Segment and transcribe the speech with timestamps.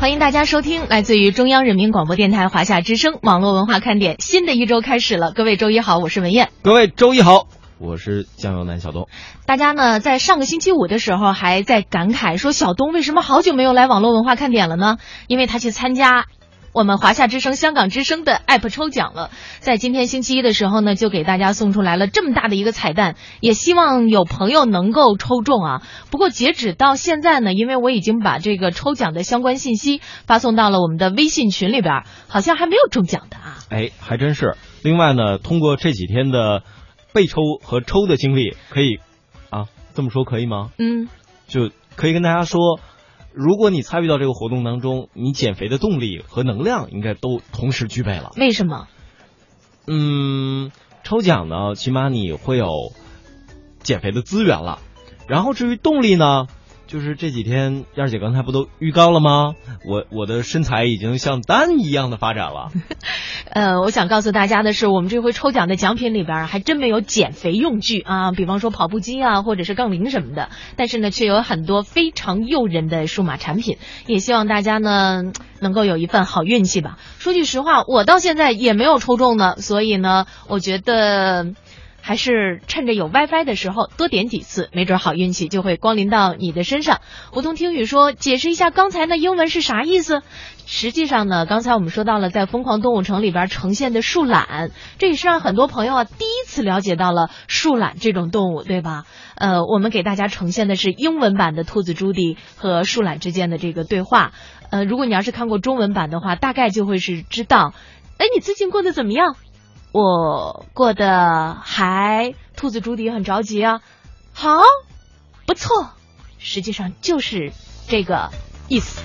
[0.00, 4.16] 欢迎大家收听来自于中央人民广播电台华夏之声网络文化看点。
[4.18, 6.48] 新的一周开始了，各位周一好，我是文艳。
[6.62, 9.08] 各位周一好，我是酱油男小东。
[9.44, 14.96] 大家呢，在上个星期五的时候还在感慨说，小东为什么好久没有来网络文化看点了呢？
[15.26, 16.24] 因为他去参加。
[16.72, 25.82] 我们华夏之声、香港之声的 App 抽奖了，在今天星期一的时候呢，就给大家送出来了这么大的一个彩蛋，也希望有朋友能够抽中啊。
[26.12, 33.58] 不过截止到现在呢，因为我已经把这个抽奖的相关信息发送到了我们的微信群里边，好像还没有中奖的啊。
[33.68, 34.56] 哎，还真是。
[34.82, 36.62] 另外呢，通过这几天的
[37.12, 39.00] 被抽和抽的经历，可以
[39.50, 40.70] 啊，这么说可以吗？
[40.78, 41.08] 嗯，
[41.48, 42.78] 就可以跟大家说。
[43.32, 48.30] 如果你参与到这个活动当中，你减肥的动力和能量应该都同时具备了。
[48.36, 48.88] 为什么？
[49.86, 50.72] 嗯，
[51.04, 52.66] 抽奖呢，起码你会有
[53.82, 54.80] 减肥的资源了。
[55.28, 56.46] 然后至于动力呢？
[56.90, 59.54] 就是这几天，燕儿姐刚才不都预告了吗？
[59.88, 62.72] 我我的身材已经像丹一样的发展了。
[63.54, 70.48] 呃，我想告诉大家的是，我们这回抽奖的奖品里边还真没有减肥用具啊，比方说跑步机啊，或者是杠铃什么的。
[70.74, 73.78] 但是呢，却有很多非常诱人的数码产品。
[74.08, 76.98] 也希望大家呢能够有一份好运气吧。
[77.20, 81.54] 说句实话，我到现在也没有抽中呢，所以呢，我觉得。
[82.00, 87.00] 还是趁着有 WiFi 的时候多点几次，没准好运气就会光临到你的身上。
[87.34, 90.22] 梧桐听雨说，解释一下刚才那英文是啥意思？
[90.66, 99.04] 实际上呢，刚才我们说到了在《疯狂动物城》里边呈现的树懒，这也是让很多朋友啊第一次了解到了树懒这种动物，对吧？
[99.34, 104.32] 呃，我们给大家呈现的是英文版的兔子朱迪和树懒之间的这个对话。
[104.70, 107.74] 呃，如果你要是看过中文版的话，大概就会是知道，
[108.18, 109.34] 哎，你最近过得怎么样？
[109.92, 113.80] 我过得还，兔子朱迪很着急啊，
[114.32, 114.60] 好，
[115.46, 115.90] 不错，
[116.38, 117.52] 实际上就是
[117.88, 118.30] 这个
[118.68, 119.00] 意思。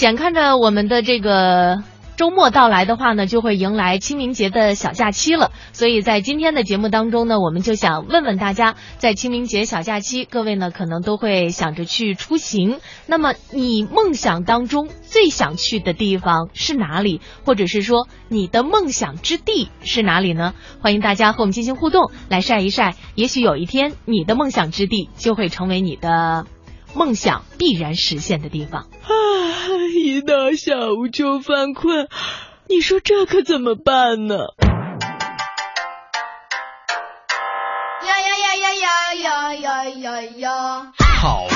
[0.00, 1.82] 眼看着我们的这个。
[2.16, 5.52] 周末到来的话呢，就会迎来清明节的小假期了。
[5.72, 12.80] 所以在今天的节目当中呢，我们就想问问大家，在清明节小假期，各位呢可能都会想着去出行。
[13.06, 17.20] 那么你梦想当中最想去的地方是哪里？
[17.44, 20.54] 或者是说你的梦想之地是哪里呢？
[20.80, 22.94] 欢迎大家和我们进行互动，来晒一晒。
[23.14, 26.46] 也许有一天，你的梦想之地就会成为你的。
[26.94, 29.08] 梦想必然实现的地方啊！
[29.94, 32.08] 一到下午就犯困，
[32.68, 34.36] 你说这可怎么办呢？
[38.06, 40.92] 呀呀呀呀呀呀呀呀呀！
[41.20, 41.46] 好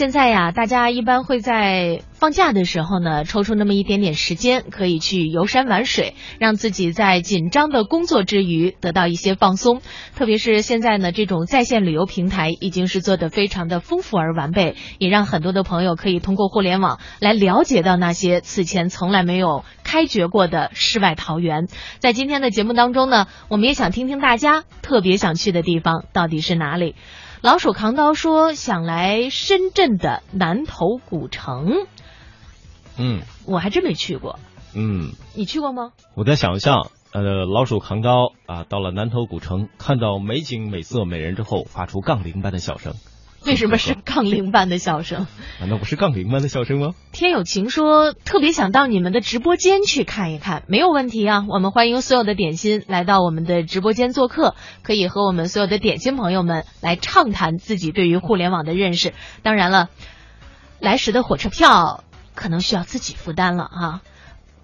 [0.00, 9.82] 现在呀，大家一般会在放假的时候呢，抽出那么一点点时间，可以去游山玩水，让自己在紧张的工作之余得到一些放松。
[10.16, 21.66] 特别是现在呢，这种在线旅游平台已经是做的非常的丰富而完备，也让很多的朋友可以通过互联网来了解到那些此前从来没有开掘过的世外桃源。
[21.98, 26.94] 在今天的节目当中呢，我们也想听听大家特别想去的地方到底是哪里。
[27.42, 31.72] 老鼠扛刀说想来深圳的南头古城，
[32.98, 34.38] 嗯，我还真没去过，
[34.74, 35.92] 嗯，你去过吗？
[36.14, 42.92] 我在想象，呃，老鼠扛刀啊，到了南头古城，看到美景美色美人之后，发出杠铃般的笑声。
[43.46, 45.26] 为什么是杠铃般的笑声？
[45.60, 46.94] 难道不是杠铃般的笑声吗？
[47.10, 51.46] 天有情说特别想到你们的直播间去看一看，没有问题啊！
[51.48, 59.14] 我们欢迎所有的点心来到我们的直播间做客，可以和我们所有的点心朋友们来畅谈自己对于互联网的认识。
[59.42, 59.88] 当然了，
[60.78, 62.04] 来时的火车票
[62.34, 64.02] 可能需要自己负担了啊。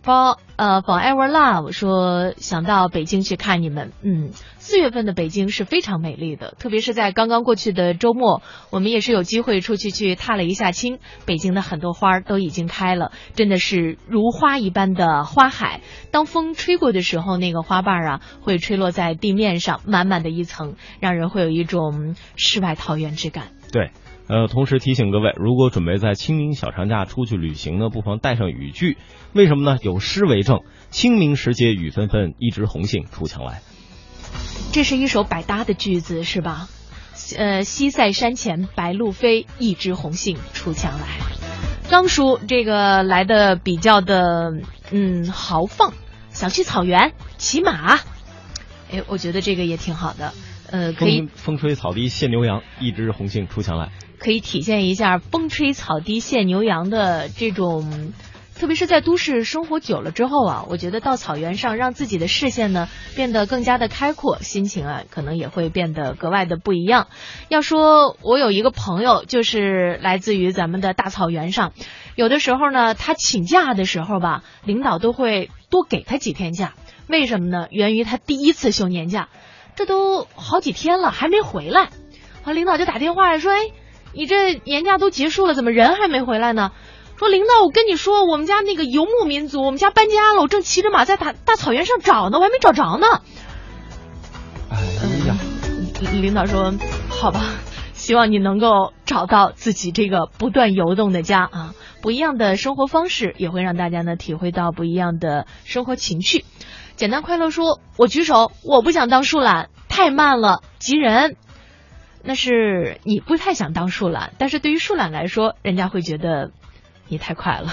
[0.06, 15.80] For 呃 Forever Love 说想到北京去看你们，嗯，四月份的北京是非常美丽的，特别是在刚刚过去的周末，我们也是有机会出去去踏了一下青，北京的很多花都已经开了，真的是如花一般的花海。
[16.12, 23.48] 当风吹过的时候，那个花瓣啊会吹落在地面上，满满的一层，让人会有一种世外桃源之感。
[23.72, 23.90] 对。
[24.28, 28.98] 呃，同时提醒各位，如果准备在清明小长假出去旅行呢，不妨带上雨具。
[29.32, 29.78] 为什么呢？
[29.82, 33.62] 有诗为证：“清明时节雨纷纷，一枝红杏出墙来。”
[34.72, 36.68] 这是一首百搭的句子，是吧？
[37.36, 41.06] 呃，西塞山前白鹭飞，一枝红杏出墙来。
[41.88, 44.52] 刚叔这个来的比较的
[44.90, 45.94] 嗯豪放，
[46.30, 47.94] 想去草原骑马。
[48.90, 50.32] 哎，我觉得这个也挺好的。
[50.68, 53.92] 呃，可以风吹草低见牛羊，一枝红杏出墙来。
[54.18, 58.12] 可以体现一下风吹草低见牛羊的这种，
[58.54, 67.08] 特别是在都市生活久了之后啊，我觉得到草原上，让自己的视线呢变得更加的开阔，心情啊可能也会变得格外的不一样。
[67.48, 71.72] 要说我有一个朋友，就是来自于咱们的大草原上，
[72.14, 76.72] 有的时候呢，他请假的时候吧，领导都会多给他几天假，
[77.06, 77.66] 为什么呢？
[77.70, 79.28] 源于他第一次休年假，
[79.74, 81.90] 这都好几天了还没回来，
[82.44, 83.58] 啊，领导就打电话说，哎。
[84.16, 86.72] 你这年假都结束了，怎么人还没回来呢？
[87.18, 93.06] 说领导，我跟你说，我们家那个游牧民族，我们家搬家了，我正骑着马在大大草原上找呢，我还没找着呢。
[94.70, 94.78] 哎
[95.28, 95.36] 呀，
[96.20, 96.74] 领导说，
[97.08, 97.42] 好吧，
[97.94, 101.74] 希望你能够找到自己这个不断游动的家啊。
[102.02, 106.44] 不一样的生活方式也会让大家呢体会到不一样的生活情趣。
[106.96, 111.36] 简单快乐说，我举手，我不想当树懒，太慢了，急人。
[112.26, 116.50] 那是你不太想当树懒，但是对于树懒来说，人家会觉得
[117.06, 117.72] 你太快了。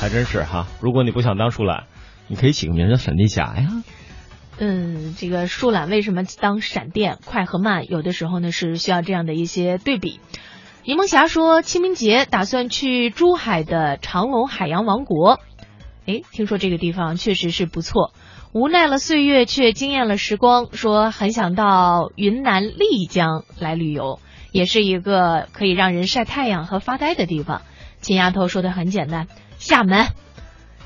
[0.00, 1.84] 还真是哈，如果你不想当树懒，
[2.26, 3.84] 你可以起个名叫闪电侠呀。
[4.58, 7.18] 嗯，这个树懒为什么当闪电？
[7.24, 10.18] 快和慢有的时候呢是需要这样的一些对比。
[10.84, 15.38] 柠檬侠说清明节打算去珠海的长隆海洋王国，
[16.06, 18.12] 哎，听说这个地方确实是不错。
[18.52, 20.70] 无奈了岁月，却惊艳了时光。
[20.72, 24.18] 说很想到云南丽江来旅游，
[24.50, 27.62] 也是一个可以让人晒太阳和发呆的地方。
[28.00, 30.08] 秦丫头说的很简单，厦门，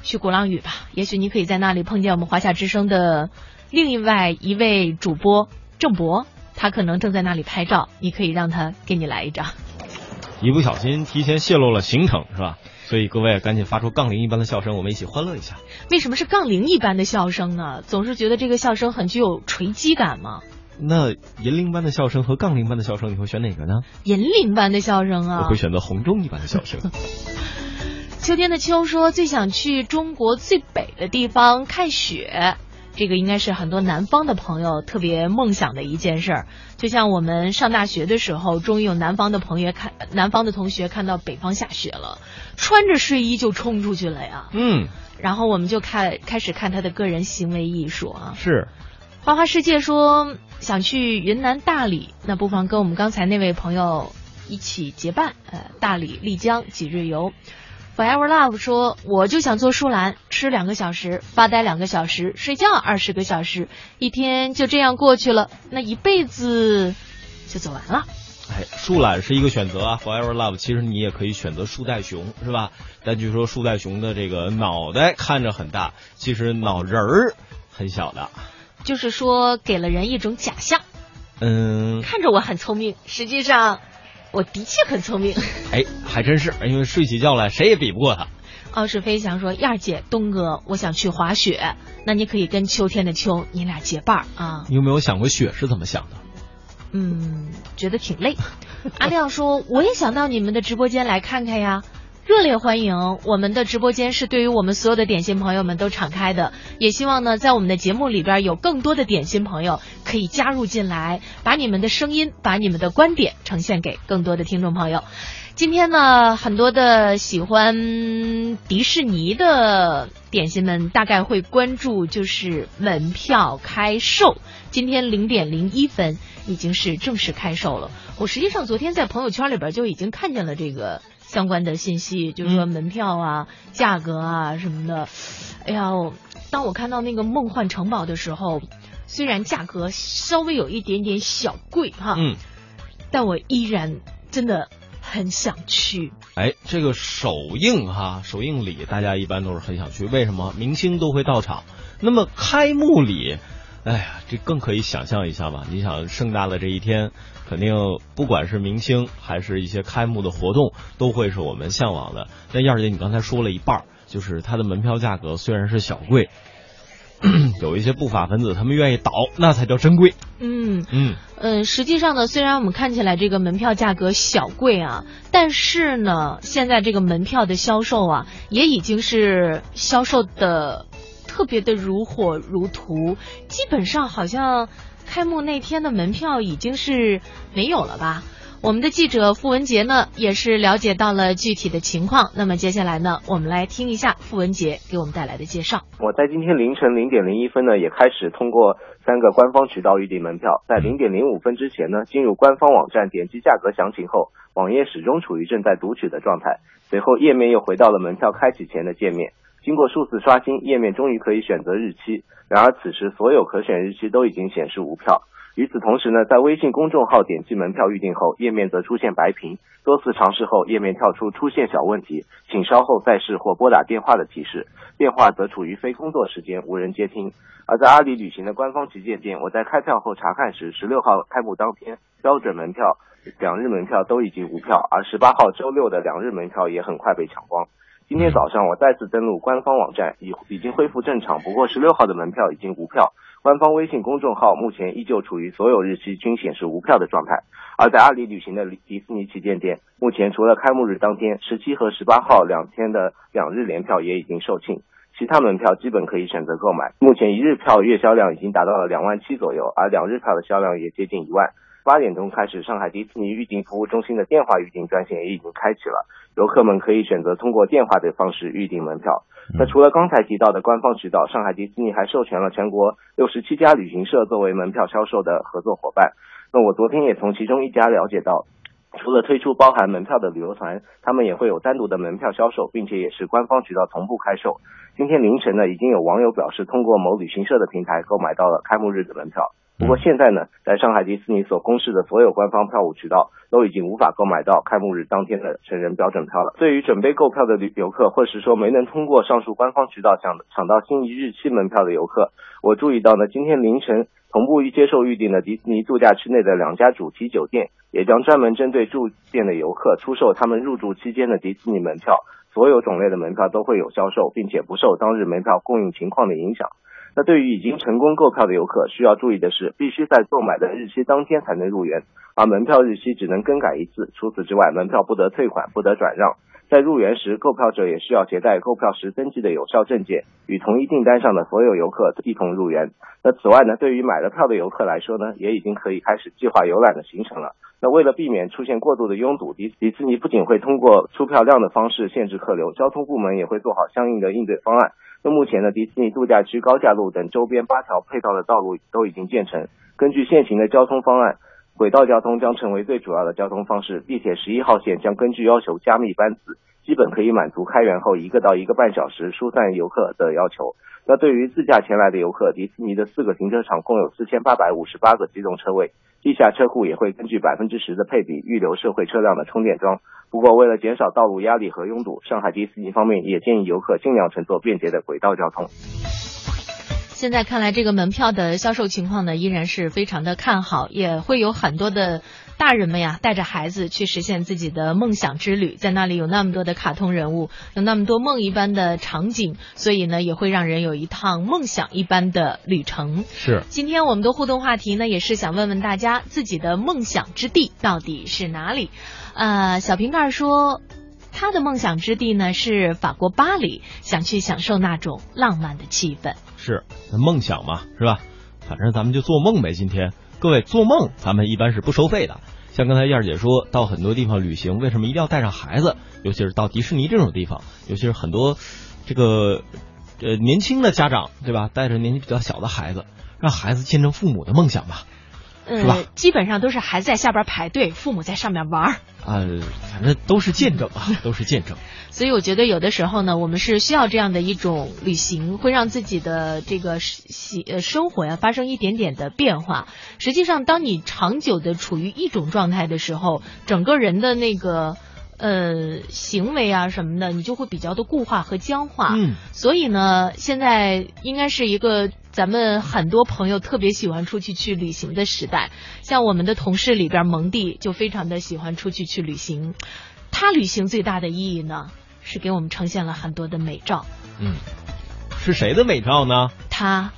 [0.03, 0.73] 去鼓浪屿吧。
[0.93, 3.31] 也许你可以在那里碰见我们华夏之声的
[3.71, 9.47] 另外一位主播郑博，他可能正在那里拍照，你可以让他给你来一张。
[10.43, 12.59] 一不小心提前泄露了行程，是吧？
[12.87, 15.57] 所以各位赶紧发出杠铃一般的笑声，我们一起欢乐一下。
[15.91, 17.83] 为什么是杠铃一般的笑声呢？
[17.87, 20.41] 总是觉得这个笑声很具有锤击感吗？
[20.79, 21.11] 那
[21.41, 23.83] 银铃般的笑声和杠铃般的笑声，你会选哪个呢？
[24.03, 25.43] 银铃般的笑声啊！
[25.45, 26.81] 我会选择红钟一般的笑声。
[28.21, 32.57] 秋天的秋说最想去中国最北的地方看雪。
[32.97, 36.47] 这个应该是很多南方的朋友特别梦想的一件事儿，
[36.77, 42.19] 就像我们上大学的时候，终于有南方的朋友看，南方的同学看到北方下雪了，
[42.57, 44.49] 穿着睡衣就冲出去了呀。
[44.53, 44.87] 嗯，
[45.19, 48.35] 然后我们就看开始看他的个人行为艺术啊。
[48.37, 48.69] 是，
[49.23, 54.13] 花花世界说想去云南大理，那不妨跟我们刚才那位朋友
[54.49, 57.33] 一起结伴，呃，大理丽江几日游。
[57.97, 63.69] Forever Love 说：“我就想做树懒，吃两个小时，发呆两个小时，睡觉二十个小时，
[64.01, 66.93] 一天就这样过去了，那一辈子
[67.47, 68.05] 就走完了。”
[68.51, 70.01] 哎，树懒是一个选择啊。
[70.03, 72.73] Forever Love，其实你也可以选择树袋熊，是吧？
[73.05, 77.35] 但据说树袋熊的这个脑袋看着很大，其实脑仁儿
[77.71, 78.29] 很小的。
[78.83, 80.81] 就是说，给了人一种假象。
[81.41, 82.03] 嗯。
[82.03, 83.79] 看着我很聪明，实际上。
[84.35, 85.33] 我的确很聪明，
[85.71, 88.27] 哎，还真是，因为睡起觉来谁也比不过他。
[88.73, 96.17] 傲视飞翔说：“燕儿姐，东哥，我想去滑雪，那你可以跟秋天的秋，你俩结伴啊。”你有没有想过雪是怎么想的？
[96.91, 98.37] 嗯，觉得挺累。
[98.99, 101.85] 阿亮说：“我也想到你们的直播间来看看呀。”
[102.27, 103.19] 热烈欢迎！
[103.25, 115.05] 我们的直播间是对于我们所有的点心朋友们都敞开的，也希望呢，在我们的节目里边有更多的点心朋友可以加入进来，把你们的声音、把你们的观点呈现给更多的听众朋友。
[115.55, 124.39] 今天呢，很多的喜欢迪士尼的点心们大概会关注，就是门票开售，
[124.71, 126.17] 今天零点零一分
[126.47, 127.91] 已经是正式开售了。
[128.19, 131.03] 我实际上昨天在朋友圈里边就已经看见了这个。
[131.35, 135.09] 相关的信息，就是说门票啊、价格啊什么的。
[135.67, 135.91] 哎呀，
[136.53, 138.63] 当我看到那个梦幻城堡的时候，
[139.09, 142.37] 虽然价格稍微有一点点小贵哈，嗯，
[143.11, 143.97] 但我依然
[144.31, 144.69] 真的
[145.01, 146.13] 很想去。
[146.37, 150.55] 哎，这个首映哈，首映礼大家一般都是很想去，为什么？
[150.57, 151.65] 明星都会到场。
[151.99, 153.39] 那么开幕礼，
[153.83, 155.67] 哎呀，这更可以想象一下吧。
[155.69, 157.11] 你想盛大的这一天，
[157.49, 157.75] 肯定
[158.15, 162.29] 不管是明星还是一些开幕的活动，都会是我们向往的。
[162.53, 166.29] 那燕儿姐，你刚才说了一半，就是它的门票价格虽然是小贵。
[167.63, 170.13] 有一些不法分子，他们愿意倒，那才叫珍贵。
[170.41, 180.85] 嗯嗯呃，实际上呢，虽然我们看起来这个门票价格小贵啊，但是呢，现在这个门票的销售啊，也已经是销售的
[181.27, 183.17] 特别的如火如荼，
[183.49, 184.69] 基本上好像
[185.07, 187.21] 开幕那天的门票已经是
[187.55, 188.23] 没有了吧。
[188.63, 192.33] 我们的记者付文杰呢，也是了解到了具体的情况。
[192.35, 195.85] 那么接下来呢，我们来听一下付文杰给我们带来的介绍。
[196.01, 200.65] 我在今天凌晨零点零一分呢，也开始通过三个官方渠道预订门票。
[200.67, 206.61] 在零点零五分之前呢，进入官方网站点击价格详情后，网页始终处于正在读取的状态。
[206.89, 209.33] 随后页面又回到了门票开启前的界面。
[209.65, 212.23] 经过数次刷新，页面终于可以选择日期。
[212.51, 215.23] 然而此时所有可选日期都已经显示无票。
[215.57, 219.57] 与此同时呢，在微信公众号点击门票预订后，页面则出现白屏。
[219.83, 224.67] 多次尝试后，页面跳出出现小问题，请稍后再试或拨打电话的提示。
[224.99, 227.33] 电话则处于非工作时间，无人接听。
[227.67, 232.99] 而在阿里旅行的官方旗舰店，我在开票后查看时，十六号开幕当天标准门票、
[233.41, 237.67] 两日门票都已经无票，而十八号周六的两日门票也很快被抢光。
[238.07, 243.15] 今天早上我再次登录官方网站，已已经恢复正常，不过十六号的门票已经无票。
[243.43, 247.45] 官方微信公众号目前依旧处于所有日期均显示无票的状态，
[247.79, 254.83] 而在阿里旅行的迪士尼旗舰店，目前除了开幕日当天十七和十八号两天的两日联票也已经售罄，
[255.19, 256.93] 其他门票基本可以选择购买。
[257.01, 261.53] 目前一日票月销量已经达到了两万七左右，而两日票的销量也接近一万。
[261.85, 269.25] 八点钟开始，上海迪士尼预订服务中心的电话预订专线也已经开启了，游客们可以选择通过电话的方式预订门票。
[269.59, 276.13] 那除了刚才提到的官方渠道，上海迪士尼还授权了全国六十七家旅行社作为门票销售的合作伙伴。
[276.55, 278.47] 那我昨天也从其中一家了解到，
[278.97, 284.57] 除了推出包含门票的旅游团，他们也会有单独的门票销售，并且也是官方渠道同步开售。
[284.97, 289.53] 今天凌晨呢，已经有网友表示通过某旅行社的平台购买到了开幕日的门票。
[289.77, 296.55] 不过现在呢，在上海迪士尼所公示的所有官方票务渠道都已经无法购买到开幕日当天的成人标准票了。
[296.59, 302.31] 对于准备购票的旅游客，或是说没能通过上述官方渠道抢抢到心仪日期门票的游客，
[302.63, 312.21] 我注意到呢，今天凌晨同步接受预订的迪士尼度假区内的两家主题酒店，也将专门针对住店的游客出售他们入住期间的迪士尼门票，
[312.53, 316.69] 所有种类的门票都会有销售，并且不受当日门票供应情况的影响。
[317.17, 322.03] 那对于已经成功购票的游客，需要注意的是，必须在购买的日期当天才能入园，
[322.35, 324.11] 而门票日期只能更改一次。
[324.15, 326.35] 除此之外，门票不得退款，不得转让。
[326.71, 332.91] 在入园时，购票者也需要携带购票时登记的有效证件，与同一订单上的所有游客一同入园。
[333.23, 337.53] 那此外呢，对于买了票的游客来说呢，也已经可以开始计划游览的行程了。
[337.81, 344.93] 那为了避免出现过度的拥堵，迪迪士尼不仅会通过出票量的方式限制客流，交通部门也会做好相应的应对方案。
[345.25, 349.69] 那目前呢，迪士尼度假区高架路等周边八条配套的道路都已经建成。
[349.97, 351.39] 根据现行的交通方案，
[351.79, 354.01] 轨道交通将成为最主要的交通方式。
[354.01, 360.75] 地铁十一号线将根据要求加密班次，基本可以满足开园后一个到一个半小时疏散游客的要求。
[361.07, 365.93] 那对于自驾前来的游客，迪士尼的四个停车场共有四千八百五十八个机动车位，
[366.25, 370.01] 地下车库也会根据百分之十的配比预留社会车辆的充电桩。
[370.31, 375.67] 不过，为了减少道路压力和拥堵，上海迪士尼方面也建议游客尽量乘坐便捷的轨道交通。
[375.69, 382.23] 现在看来，这个门票的销售情况呢，依然是非常的看好，也会有很多的
[382.57, 385.75] 大人们呀，带着孩子去实现自己的梦想之旅。
[385.77, 393.25] 在那里有那么多的卡通人物，有那么多梦一般的场景，所以呢，也会让人有一趟梦想一般的旅程。
[393.33, 393.63] 是。
[393.69, 398.91] 今天我们的互动话题呢，也是想问问大家，自己的梦想之地到底是哪里？
[399.35, 400.81] 呃，小瓶盖说，
[401.33, 406.35] 他的梦想之地呢是法国巴黎，想去享受那种浪漫的气氛。
[406.57, 408.21] 是，梦想嘛，是吧？
[408.61, 409.73] 反正咱们就做梦呗。
[409.73, 410.13] 今天
[410.45, 412.39] 各位做梦，咱们一般是不收费的。
[412.71, 415.97] 像刚才燕儿姐说到很多地方旅行，为什么一定要带上孩子？
[416.23, 418.59] 尤其是到迪士尼这种地方，尤其是很多
[419.07, 419.63] 这个
[420.21, 421.71] 呃年轻的家长，对吧？
[421.73, 423.07] 带着年纪比较小的孩子，
[423.41, 425.05] 让孩子见证父母的梦想吧。
[425.67, 428.93] 是吧呃，基本上都是孩子在下边排队，父母在上面玩儿。
[429.25, 429.41] 啊，
[429.91, 431.77] 反正都是见证啊， 都是见证。
[432.11, 439.87] 所以我觉得有的时候呢，我们是需要这样的一种旅行，会让自己的这个喜呃生活呀发生一点点的变化。
[440.19, 444.97] 实际上，当你长久的处于一种状态的时候，整个人的那个
[445.39, 449.15] 呃行为啊什么的，你就会比较的固化和僵化。
[449.17, 455.71] 嗯，所以呢，现在应该是一个咱们很多朋友特别喜欢出去去旅行的时代。
[456.03, 459.75] 像我们的同事里边，蒙蒂就非常的喜欢出去去旅行。
[460.33, 464.05] 他旅行最大的意义呢，是给我们呈现了很多的美照。
[464.41, 464.57] 嗯，
[465.39, 466.49] 是谁的美照呢？
[466.69, 467.13] 他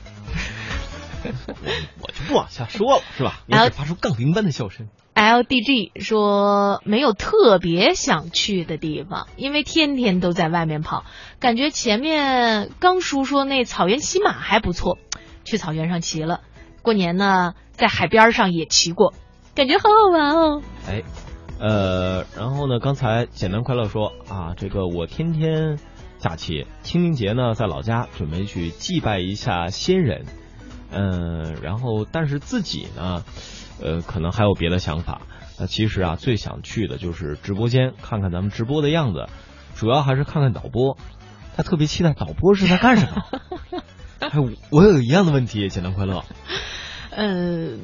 [1.98, 3.40] 我就不往下说了，是吧？
[3.46, 4.90] 你只发出杠铃般的笑声。
[5.16, 11.04] LDG 说没有特别想去的地方，因为天天都在外面跑，
[11.40, 14.98] 感觉前面刚叔说那草原骑马还不错，
[15.42, 16.42] 去草原上骑了。
[16.82, 19.14] 过年呢，在海边上也骑过，
[19.54, 20.62] 感觉好好玩哦。
[20.86, 21.02] 哎，
[21.58, 25.78] 呃，然后呢，刚才简单快乐说啊，这个我天天
[26.18, 30.26] 假期，清明节呢在老家准备去祭拜一下先人，
[30.90, 33.24] 嗯、然后但是自己呢，
[33.80, 35.20] 呃，可能还有别的想法。
[35.58, 39.26] 那其实啊，最想去的就是直播间看看咱们直播的样子，
[39.74, 40.98] 主要还是看看导播。
[41.56, 43.80] 他特别期待导播是在干什么。
[44.20, 44.30] 哎，
[44.70, 46.24] 我有一样的问题，简单快乐。
[47.10, 47.78] 呃，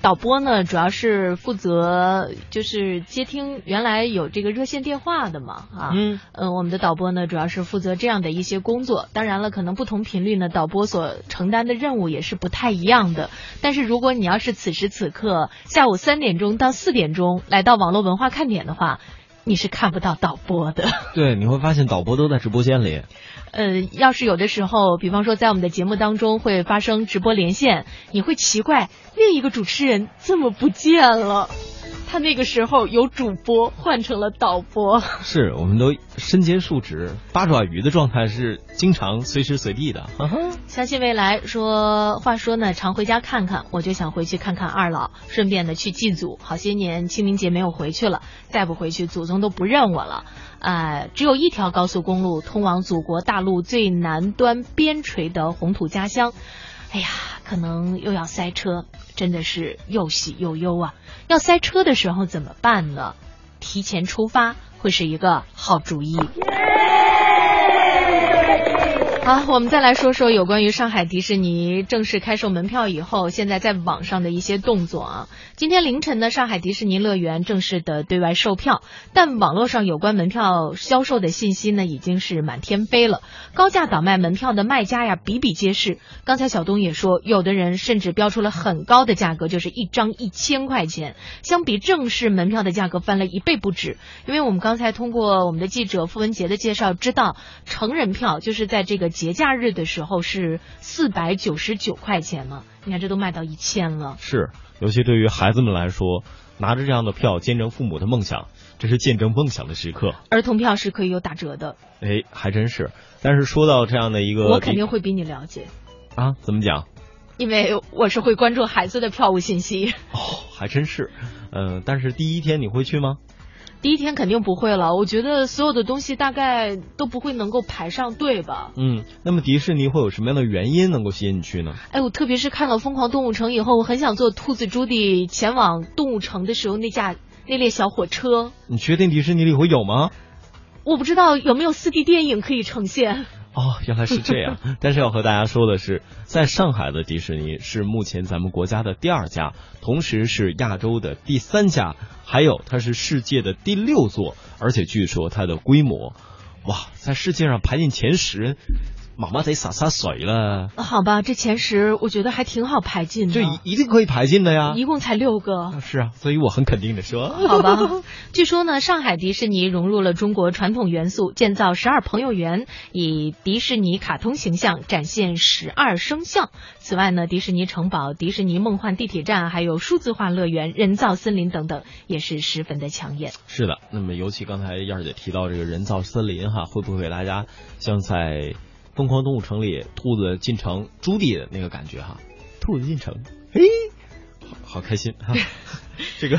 [0.00, 9.08] 导播呢，主要是负责就是接听原来有这个热线电话的嘛，啊，嗯，呃，我们的导播呢，主要是负责这样的一些工作。
[9.12, 13.28] 当然了，可能不同频率呢，导播所承担的任务也是不太一样的。
[13.60, 19.00] 但是如果你要是此时此刻下午三点钟到四点钟来到网络文化看点的话，
[19.48, 20.84] 你是看不到导播的。
[21.14, 23.02] 对，你会发现导播都在直播间里。
[23.50, 31.48] 呃，要是有的时候，比方说在我们的节目当中会发生直播连线，你会奇怪另一个主持人怎么不见了？
[32.10, 35.00] 他那个时候由主播换成了导播。
[35.00, 40.06] 是，我们都身兼数职，八爪鱼的状态是经常随时随地的。
[40.66, 46.38] 相信未来说，话说呢，常回家看看，我就想回去看看二老，顺便呢去祭祖。
[46.42, 50.24] 好些年清明节没有回去了，再不回去，祖宗都不认我了。
[50.60, 56.32] 呃，只有一条高速公路通往祖国大陆最南端边陲的红土家乡。
[56.90, 57.08] 哎呀，
[57.44, 60.94] 可能又要塞车，真的是又喜又忧啊！
[61.26, 63.14] 要塞车的时候怎么办呢？
[63.60, 66.16] 提前出发会是一个好主意。
[69.28, 75.28] 好，我们再来说说有关于上海迪士尼正式开售门票以后，现在在网上的一些动作啊。
[75.54, 78.82] 今天凌晨呢，上海迪士尼乐园正式的对外售票，
[79.12, 83.20] 但网络上有关门票销售的信息呢，已经是满天飞了。
[83.52, 85.98] 高价倒卖门票的卖家呀，比比皆是。
[86.24, 93.98] 刚才小东也说，有的人甚至标出了很高的价格，就是一张一千块钱，相比正式门票的价格翻了一倍不止。
[94.24, 104.14] 因为我们刚才通过我们的记者傅文杰的介绍，知道成人票就是在这个节假日的时候是四百九十九块钱嘛，你看这都卖到一千了。
[104.20, 106.22] 是，尤其对于孩子们来说，
[106.56, 108.46] 拿着这样的票见证父母的梦想，
[108.78, 110.14] 这是见证梦想的时刻。
[110.30, 112.92] 儿童票是可以有打折的，哎，还真是。
[113.20, 115.66] 但是说到这样的一个，我肯定会比你了解，
[116.14, 116.86] 啊，怎么讲？
[117.38, 119.94] 因为我是会关注孩子的票务信息。
[120.12, 120.18] 哦，
[120.56, 121.10] 还真是。
[121.50, 123.16] 嗯、但是第一天你会去吗？
[123.80, 128.72] 第一天肯定不会了，我觉得所有的东西大概都不会能够排上队吧。
[128.76, 131.74] 嗯，那么迪士尼会有什么样的原因能够吸引你去呢？
[131.92, 137.14] 哎，我特别是看了《疯狂动物城》以后，我很想坐兔子朱迪前往动物城的时候那架
[137.46, 138.50] 那列小火车。
[138.66, 140.10] 你确定迪士尼里会有吗？
[140.84, 143.26] 我不知道有没有四 D 电影可以呈现。
[143.54, 144.58] 哦，原来是这样。
[144.80, 156.14] 但是要和大家说的是，在上海的迪士尼是目前咱们国家的第二家，同时是亚洲的第三家，还有它是世界的第六座，而且据说它的规模，
[156.66, 158.56] 哇，在世界上排进前十，
[159.20, 164.74] 妈妈得洒洒水了，好吧，这前十我觉得还挺好排进的，这一一定可以排进的呀。
[164.76, 165.80] 一共才六个。
[165.80, 167.76] 是啊，所以我很肯定的说，好吧，
[168.32, 176.50] 据说呢，上海迪士尼融入了中国传统元素，建造十二朋友园，以迪士尼卡通形象展现十二生肖。
[176.78, 183.32] 此外呢，迪士尼城堡、迪士尼梦幻地铁站，还有数字化乐园、人造森林等等，也是十分的抢眼。
[183.48, 187.46] 是的，那么尤其刚才燕儿姐提到这个人造森林哈，会不会给大家
[187.80, 188.14] 像在
[188.98, 192.18] 《疯狂动物城》里兔子进城朱迪的那个感觉哈？
[192.60, 193.62] 兔子进城，嘿，
[194.40, 195.34] 好好开心哈！
[196.18, 196.36] 这个，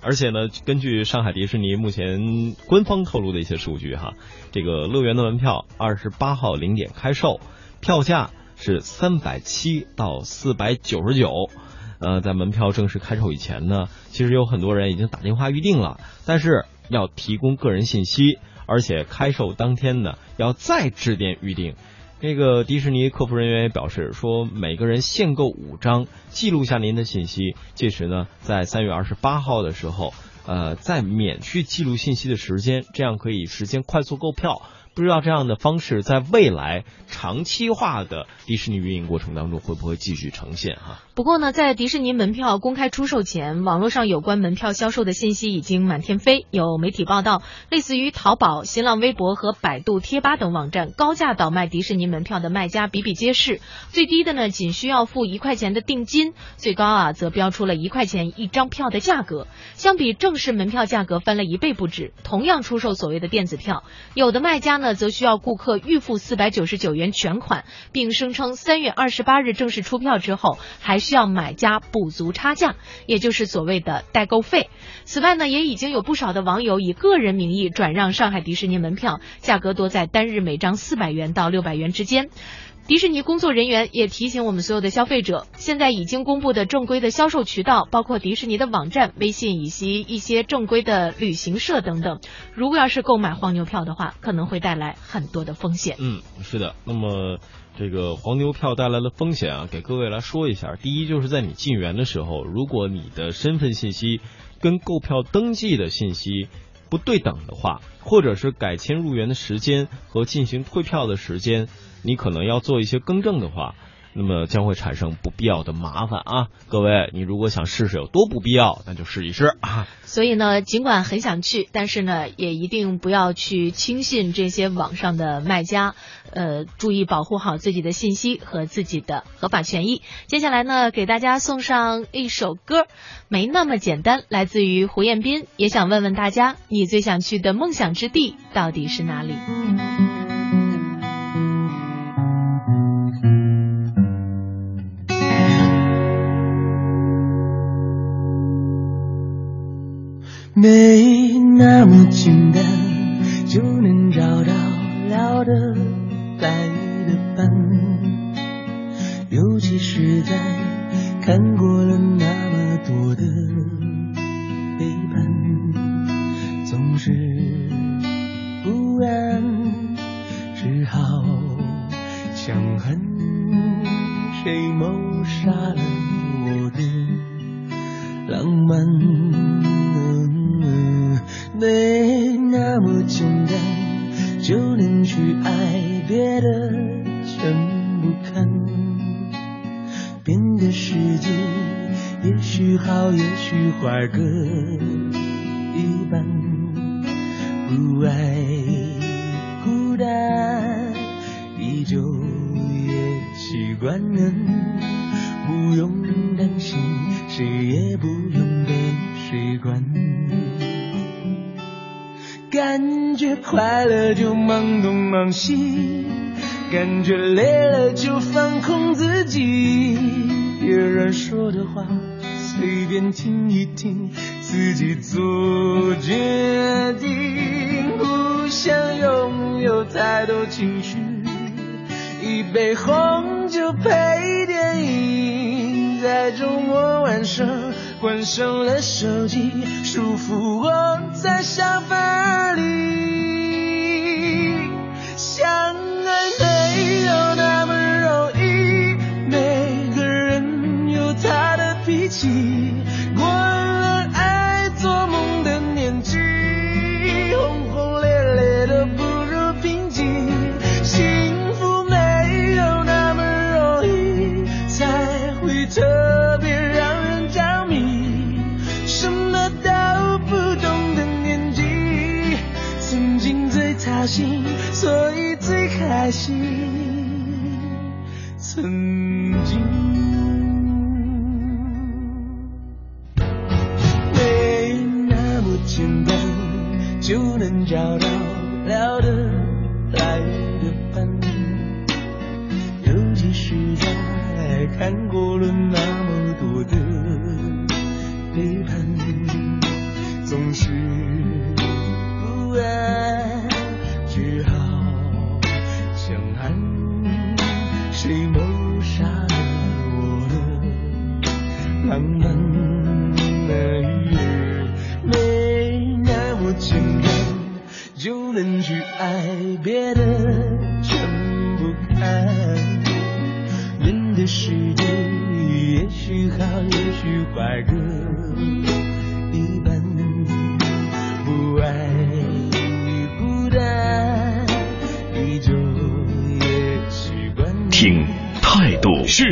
[0.00, 4.14] 而且呢，根据上海迪士尼目前官方透露的一些数据哈，
[4.50, 7.38] 这个乐园的门票二十八号零点开售，
[7.82, 11.50] 票价是三百七到四百九十九。
[11.98, 18.38] 呃，在门票正式开售以前呢，其实有很多人已经打电话预定了，但是要提供个人信息，
[18.70, 21.74] 而且开售当天呢要再致电预定。
[22.20, 30.14] 那个迪士尼客服人员也表示说，每个人限购五张，记录下您的信息，届时呢，在三月二十八号的时候，
[30.46, 34.62] 呃，再免去记录信息的时间，这样可以实现快速购票。
[34.92, 41.00] 不知道这样的方式在未来长期化的迪士尼运营过程当中会不会继续呈现哈？
[41.20, 46.46] 不过呢，在迪士尼门票公开出售前，网络上有关门票销售的信息已经满天飞。
[46.50, 53.60] 有媒体报道，类似于淘宝、新浪微博和百度贴吧等网站高价倒卖迪士尼门票的卖家比比皆是。
[53.90, 62.14] 最低的呢，仅需要付一块钱的定金；最高啊，则标出了一块钱一张票的价格，相比正式门票价格翻了一倍不止。
[62.24, 74.70] 同样出售所谓的电子票，有的卖家呢，则需要顾客预付四百九十九元全款，并声称三月二十八日正式出票之后，还需需要买家补足差价，也就是所谓的代购费。
[75.04, 82.30] 此外呢，也已经有不少的网友以个人名义转让上海迪士尼门票，价格多在单日每张四百元到六百元之间。
[82.86, 92.20] 迪士尼工作人员也提醒我们所有的消费者，现在已经公布的正规的销售渠道，包括迪士尼的网站、微信以及一些正规的旅行社等等。
[92.54, 95.96] 如果要是购买黄牛票的话，可能会带来很多的风险。
[95.98, 96.74] 嗯，是的。
[96.84, 97.38] 那么
[97.78, 100.76] 这个黄牛票带来的风险啊，给各位来说一下。
[100.76, 104.20] 第一，就是在你进园的时候，如果你的身份信息
[104.60, 106.48] 跟购票登记的信息
[106.90, 111.68] 不对等的话，或者是改签入园的时间和进行退票的时间。
[112.02, 113.74] 你可能要做一些更正的话，
[114.12, 116.48] 那么将会产生不必要的麻烦啊！
[116.68, 119.86] 各位，你如果想试试有多不必要，那就试一试啊！
[120.02, 125.94] 所以呢，尽管很想去，但是呢，也一定不要去轻信这些网上的卖家，
[126.32, 130.02] 呃，注意保护好自己的信息和自己的合法权益。
[130.26, 132.82] 接下来呢，给大家送上一首歌，
[133.28, 135.46] 《没那么简单》，来自于胡彦斌。
[135.56, 139.34] 也想问问大家，你最想去的梦想之地到底是哪里？
[150.62, 152.62] 没那么简单
[153.46, 154.52] 就能找到
[155.08, 155.52] 聊得
[156.38, 156.50] 来
[157.06, 157.48] 的伴，
[159.30, 160.36] 尤其是在
[161.22, 161.66] 看过
[252.22, 252.28] 的
[253.16, 253.29] 脾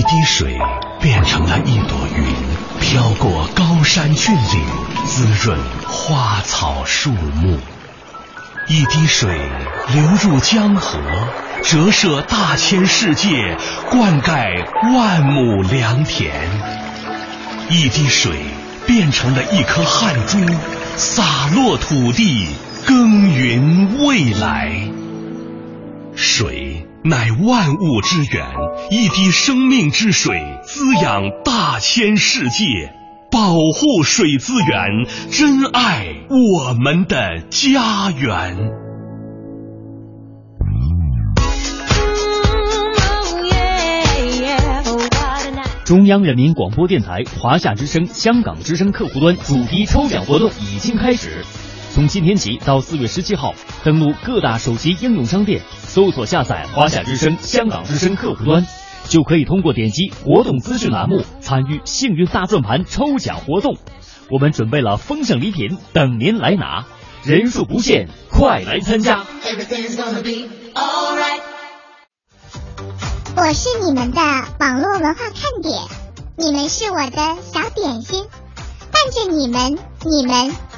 [0.00, 0.58] 一滴水
[0.98, 2.24] 变成了一朵云，
[2.80, 4.64] 飘过高山峻岭，
[5.06, 7.58] 滋润花草树木。
[8.66, 9.38] 一滴水
[9.92, 10.98] 流入江河，
[11.62, 13.58] 折射大千世界，
[13.90, 14.64] 灌溉
[14.96, 16.32] 万亩良田。
[17.68, 18.32] 一滴水
[18.86, 20.38] 变成了一颗汗珠，
[20.96, 22.48] 洒落土地，
[22.86, 24.80] 耕耘未来。
[26.16, 28.46] 水乃万物之源，
[28.90, 32.92] 一滴生命之水滋养大千世界。
[33.30, 38.54] 保护水资源，珍爱我们的家园。
[45.86, 51.46] 中央人民广播电台、华夏之声、香港之声客户端主题抽奖活动已经开始。
[52.00, 53.52] 从今天起到四月十七号，
[53.84, 58.66] 登录各大手机应用商店，搜索下载华夏之声、香港之声客户端，
[59.06, 63.76] 就可以通过点击活动资讯栏目参与幸运大转盘抽奖活动。
[64.30, 66.86] 我们准备了丰盛礼品等您来拿，
[67.22, 69.26] 人数不限，快来参加！
[73.36, 74.22] 我是你们的
[74.58, 75.78] 网络文化看点，
[76.38, 78.24] 你们是我的小点心，
[78.90, 80.50] 伴着你们，你们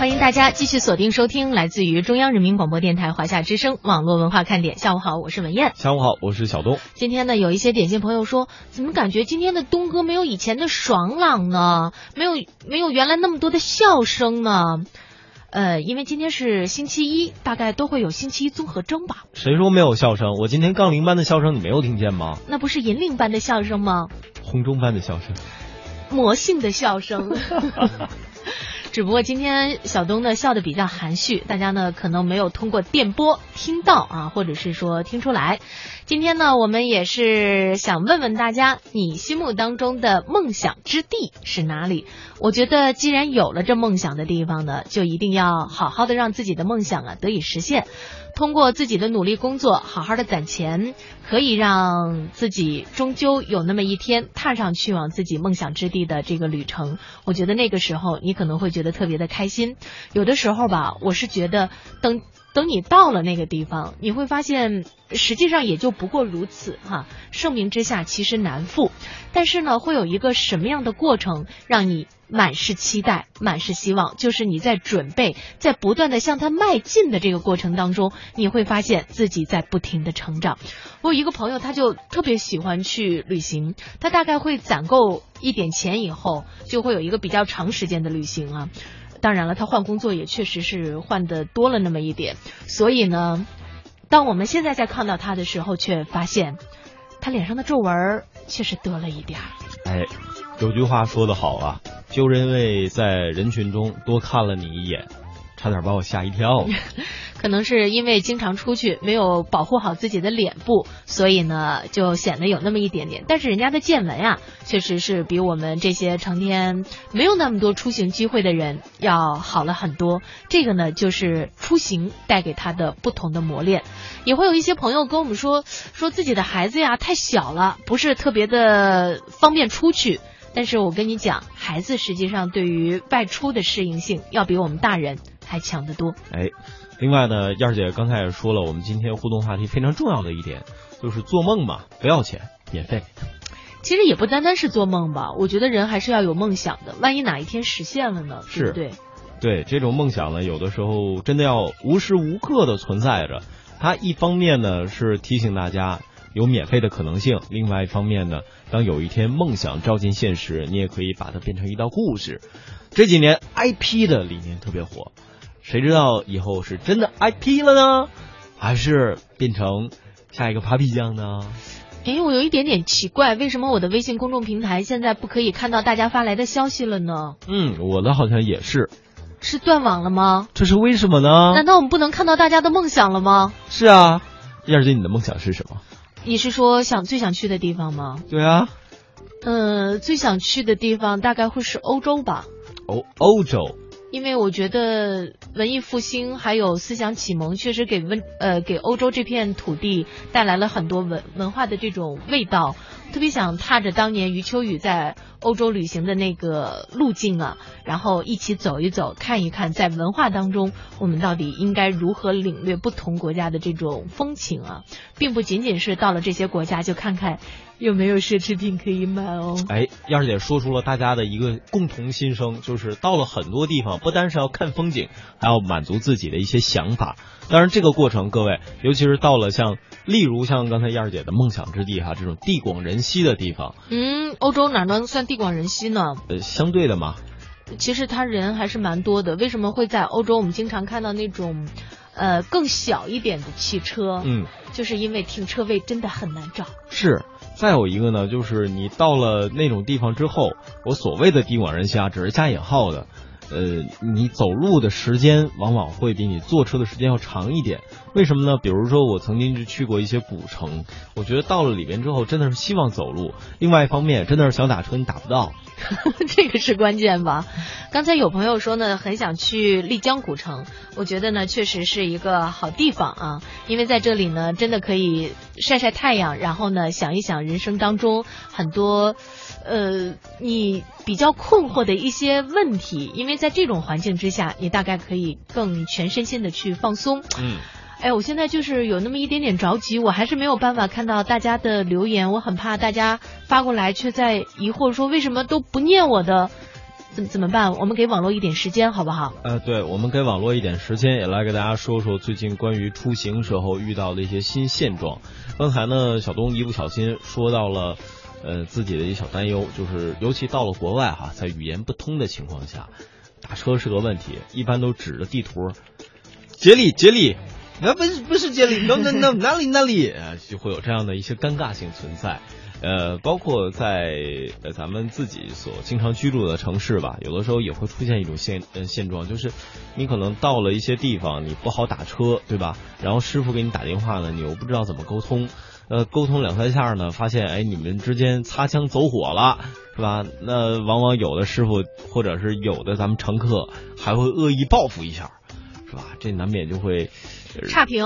[0.00, 4.78] 欢迎大家继续锁定收听来自于中央人民广播电台华夏之声网络文化看点。
[4.78, 5.72] 下午好，我是文燕。
[5.74, 6.78] 下午好，我是小东。
[6.94, 11.92] 今天呢，有一些点心朋友说，怎么感觉今天的东哥没有以前的爽朗呢？
[12.16, 12.32] 没有
[12.66, 14.78] 没有原来那么多的笑声呢？
[15.50, 19.24] 呃，因为今天是星期一，大概都会有星期一综合征吧？
[19.34, 20.32] 谁说没有笑声？
[20.40, 22.38] 我今天杠铃般的笑声你没有听见吗？
[22.48, 24.06] 那不是银铃般的笑声吗？
[24.42, 25.34] 红中般的笑声，
[26.08, 27.36] 魔性的笑声。
[28.92, 35.60] 只不过今天小东呢笑的比较含蓄，大家呢可能没有通过电波听到啊，或者是说听出来。
[36.06, 42.04] 今天呢，我们也是想问问大家，你心目当中的梦想之地是哪里？
[42.40, 47.86] 我觉得既然有了这梦想的地方呢，就一定要好好的让自己的梦想啊得以实现。
[48.40, 50.94] 通过自己的努力工作，好好的攒钱，
[51.28, 56.96] 可以让自己终究有那么一天踏上去往自己梦想之地的这个旅程。
[57.26, 59.76] 我觉得那个时候你可能会觉得特别的开心。
[60.14, 61.68] 有的时候吧，我是觉得
[62.00, 67.06] 等等你到了那个地方，你会发现实际上也就不过如此哈。
[67.30, 68.90] 盛名之下其实难副，
[69.32, 72.06] 但是呢，会有一个什么样的过程让你？
[72.32, 80.56] 满是期待，满是希望，就是你在准备，在不断的向他迈进的这个过程当中，你会发现自己在不停的成长。
[81.02, 88.68] 我有一个朋友，他就特别喜欢去旅行，他大概会攒够一点钱以后，就会有一个比较长时间的旅行啊。
[89.20, 93.46] 当然了，他换工作也确实是换的多了那么一点，所以呢，
[94.08, 96.56] 当我们现在在看到他的时候，却发现
[97.20, 99.46] 他脸上的皱纹确实多了一点儿。
[99.84, 100.04] 哎，
[100.60, 105.06] 有句话说得好啊，就因为在人群中多看了你一眼，
[105.60, 106.66] 差点把我吓一跳。
[107.38, 113.24] 可能是因为经常出去，没有保护好自己的脸部，所以呢，就显得有那么一点点。
[113.26, 120.20] 但是人家的见闻呀，确实是比我们这些成天没有那么多出行机会的人要好了很多。
[120.50, 123.82] 这个呢，就是出行带给他的不同的磨练。
[124.24, 130.20] 也会有一些朋友跟我们说，说自己的孩子呀太小了，不是特别的方便出去。
[130.52, 135.16] 但是我跟你讲，孩子实际上对于外出的适应性要比我们大人
[135.50, 136.14] 还强得多。
[136.32, 136.48] 哎。
[137.00, 140.64] 另外呢，燕儿姐刚才也说了，我们今天互动话题非常重要的一点
[141.00, 143.02] 就是做梦嘛，不要钱，免费。
[143.80, 148.42] 其实也不单单是做梦吧，我觉得人还是要有梦想的，万一哪一天实现了呢？
[148.46, 148.90] 是，对，
[149.40, 153.40] 对，这种梦想呢，有的时候真的要无时无刻的存在着。
[153.78, 156.00] 它一方面呢是提醒大家
[156.34, 162.42] 有免费的可能性，另外一方面呢，当有一天梦想照进现实，你也可以把它变成一道故事。
[162.90, 165.12] 这几年 IP 的理念特别火。
[165.62, 168.08] 谁知道以后是真的 IP 了呢，
[168.58, 169.90] 还是变成
[170.32, 171.40] 下一个 Papi 酱呢？
[172.06, 177.34] 哎，我有一点点奇怪，为什么我的微信公众平台现在不可以看到大家发来的消息了呢？
[177.46, 178.88] 嗯，我的好像也是。
[179.42, 180.48] 是断网了吗？
[180.54, 181.52] 这是为什么呢？
[181.54, 183.52] 难道我们不能看到大家的梦想了吗？
[183.68, 184.22] 是啊，
[184.66, 185.76] 燕儿姐，你的梦想是什么？
[186.24, 188.16] 你是说想最想去的地方吗？
[188.30, 188.68] 对啊。
[189.42, 192.44] 呃，最想去的地方大概会是欧洲吧。
[192.86, 193.76] 欧欧洲。
[194.10, 202.74] 因为我觉得文艺复兴还有思想启蒙，确实给温呃给欧洲这片土地带来了很多文文化的这种味道。
[203.12, 214.84] 特别想踏着当年余秋雨在欧洲旅行的那个路径啊，然后一起走一走，看一看在文化当中我们到底应该如何领略不同国家的这种风情啊，
[215.18, 217.38] 并不仅仅是到了这些国家就看看。
[217.80, 219.56] 有没有奢侈品可以买哦？
[219.68, 225.08] 哎，燕儿姐说出了大家的一个共同心声，就是到了很多地方，不单是要看风景，
[225.40, 227.16] 还要满足自己的一些想法。
[227.48, 233.74] 当然，这个过程，各位，尤其是到了像，例如像刚才燕儿姐的梦想之地哈，这种地广人稀的地方。
[233.88, 236.02] 嗯，欧洲哪能算地广人稀呢？
[236.28, 237.14] 呃，相对的嘛。
[237.78, 239.36] 其实他人还是蛮多的。
[239.36, 240.36] 为什么会在欧洲？
[240.36, 241.66] 我们经常看到那种，
[242.14, 244.20] 呃，更小一点的汽车。
[244.22, 246.66] 嗯，就是因为停车位真的很难找。
[246.90, 247.24] 是。
[247.60, 250.54] 再有一个呢，就是你到了那种地方之后，
[250.86, 253.06] 我所谓的地广人稀啊，只是加引号的，
[253.50, 257.80] 呃，你走路的时间往往会比你坐车的时间要长一点。
[258.14, 258.58] 为什么呢？
[258.62, 260.84] 比如说我曾经就去过一些古城，
[261.14, 263.32] 我觉得到了里边之后，真的是希望走路。
[263.58, 265.52] 另外一方面，真的是想打车你打不到。
[266.28, 267.46] 这个是关键吧？
[267.90, 279.16] 刚才有朋友说呢，很想去丽江古城，我觉得呢，确实是一个好地方啊，因为在这里呢，真的可以晒晒太阳，然后呢，想一想人生当中很多，
[279.64, 287.22] 呃，你比较困惑的一些问题，因为在这种环境之下，你大概可以更全身心的去放松。
[287.38, 287.56] 嗯。
[288.02, 296.48] 哎，我现在就是有那么一点点着急，我还是没有办法看到大家的留言，我很怕大家发过来却在疑惑说为什么都不念我的，
[297.12, 297.74] 怎怎么办？
[297.74, 299.34] 我们给网络一点时间好不好？
[299.44, 305.18] 呃，对，我们给网络一点时间，也来给大家说说最近关于出行时候遇到的一些新现状。
[305.58, 307.98] 刚才呢，小东一不小心说到了，
[308.42, 312.88] 呃，自己的一小担忧，就是尤其到了国外哈，在语言不通的情况下，
[313.40, 315.72] 打车是个问题，一般都指着地图，
[316.48, 317.36] 杰里，杰里。
[317.82, 320.12] 那不是不是这里，那那那哪里哪里，
[320.48, 322.40] 就会有这样的一些尴尬性存在。
[322.82, 324.14] 呃，包括在
[324.62, 329.50] 呃咱们自己所经常居住的城市吧，有的时候也会出现一种现呃现状，就是
[329.96, 332.76] 你可能到了一些地方，你不好打车，对吧？
[333.02, 335.48] 然后师傅给你打电话呢，你又不知道怎么沟通，
[335.90, 339.58] 呃，沟通两三下呢，发现哎你们之间擦枪走火了，
[339.96, 340.24] 是吧？
[340.40, 345.32] 那往往有的师傅或者是有的咱们乘客还会恶意报复一下，
[345.90, 346.14] 是吧？
[346.20, 347.10] 这难免就会。
[347.68, 348.04] 差评，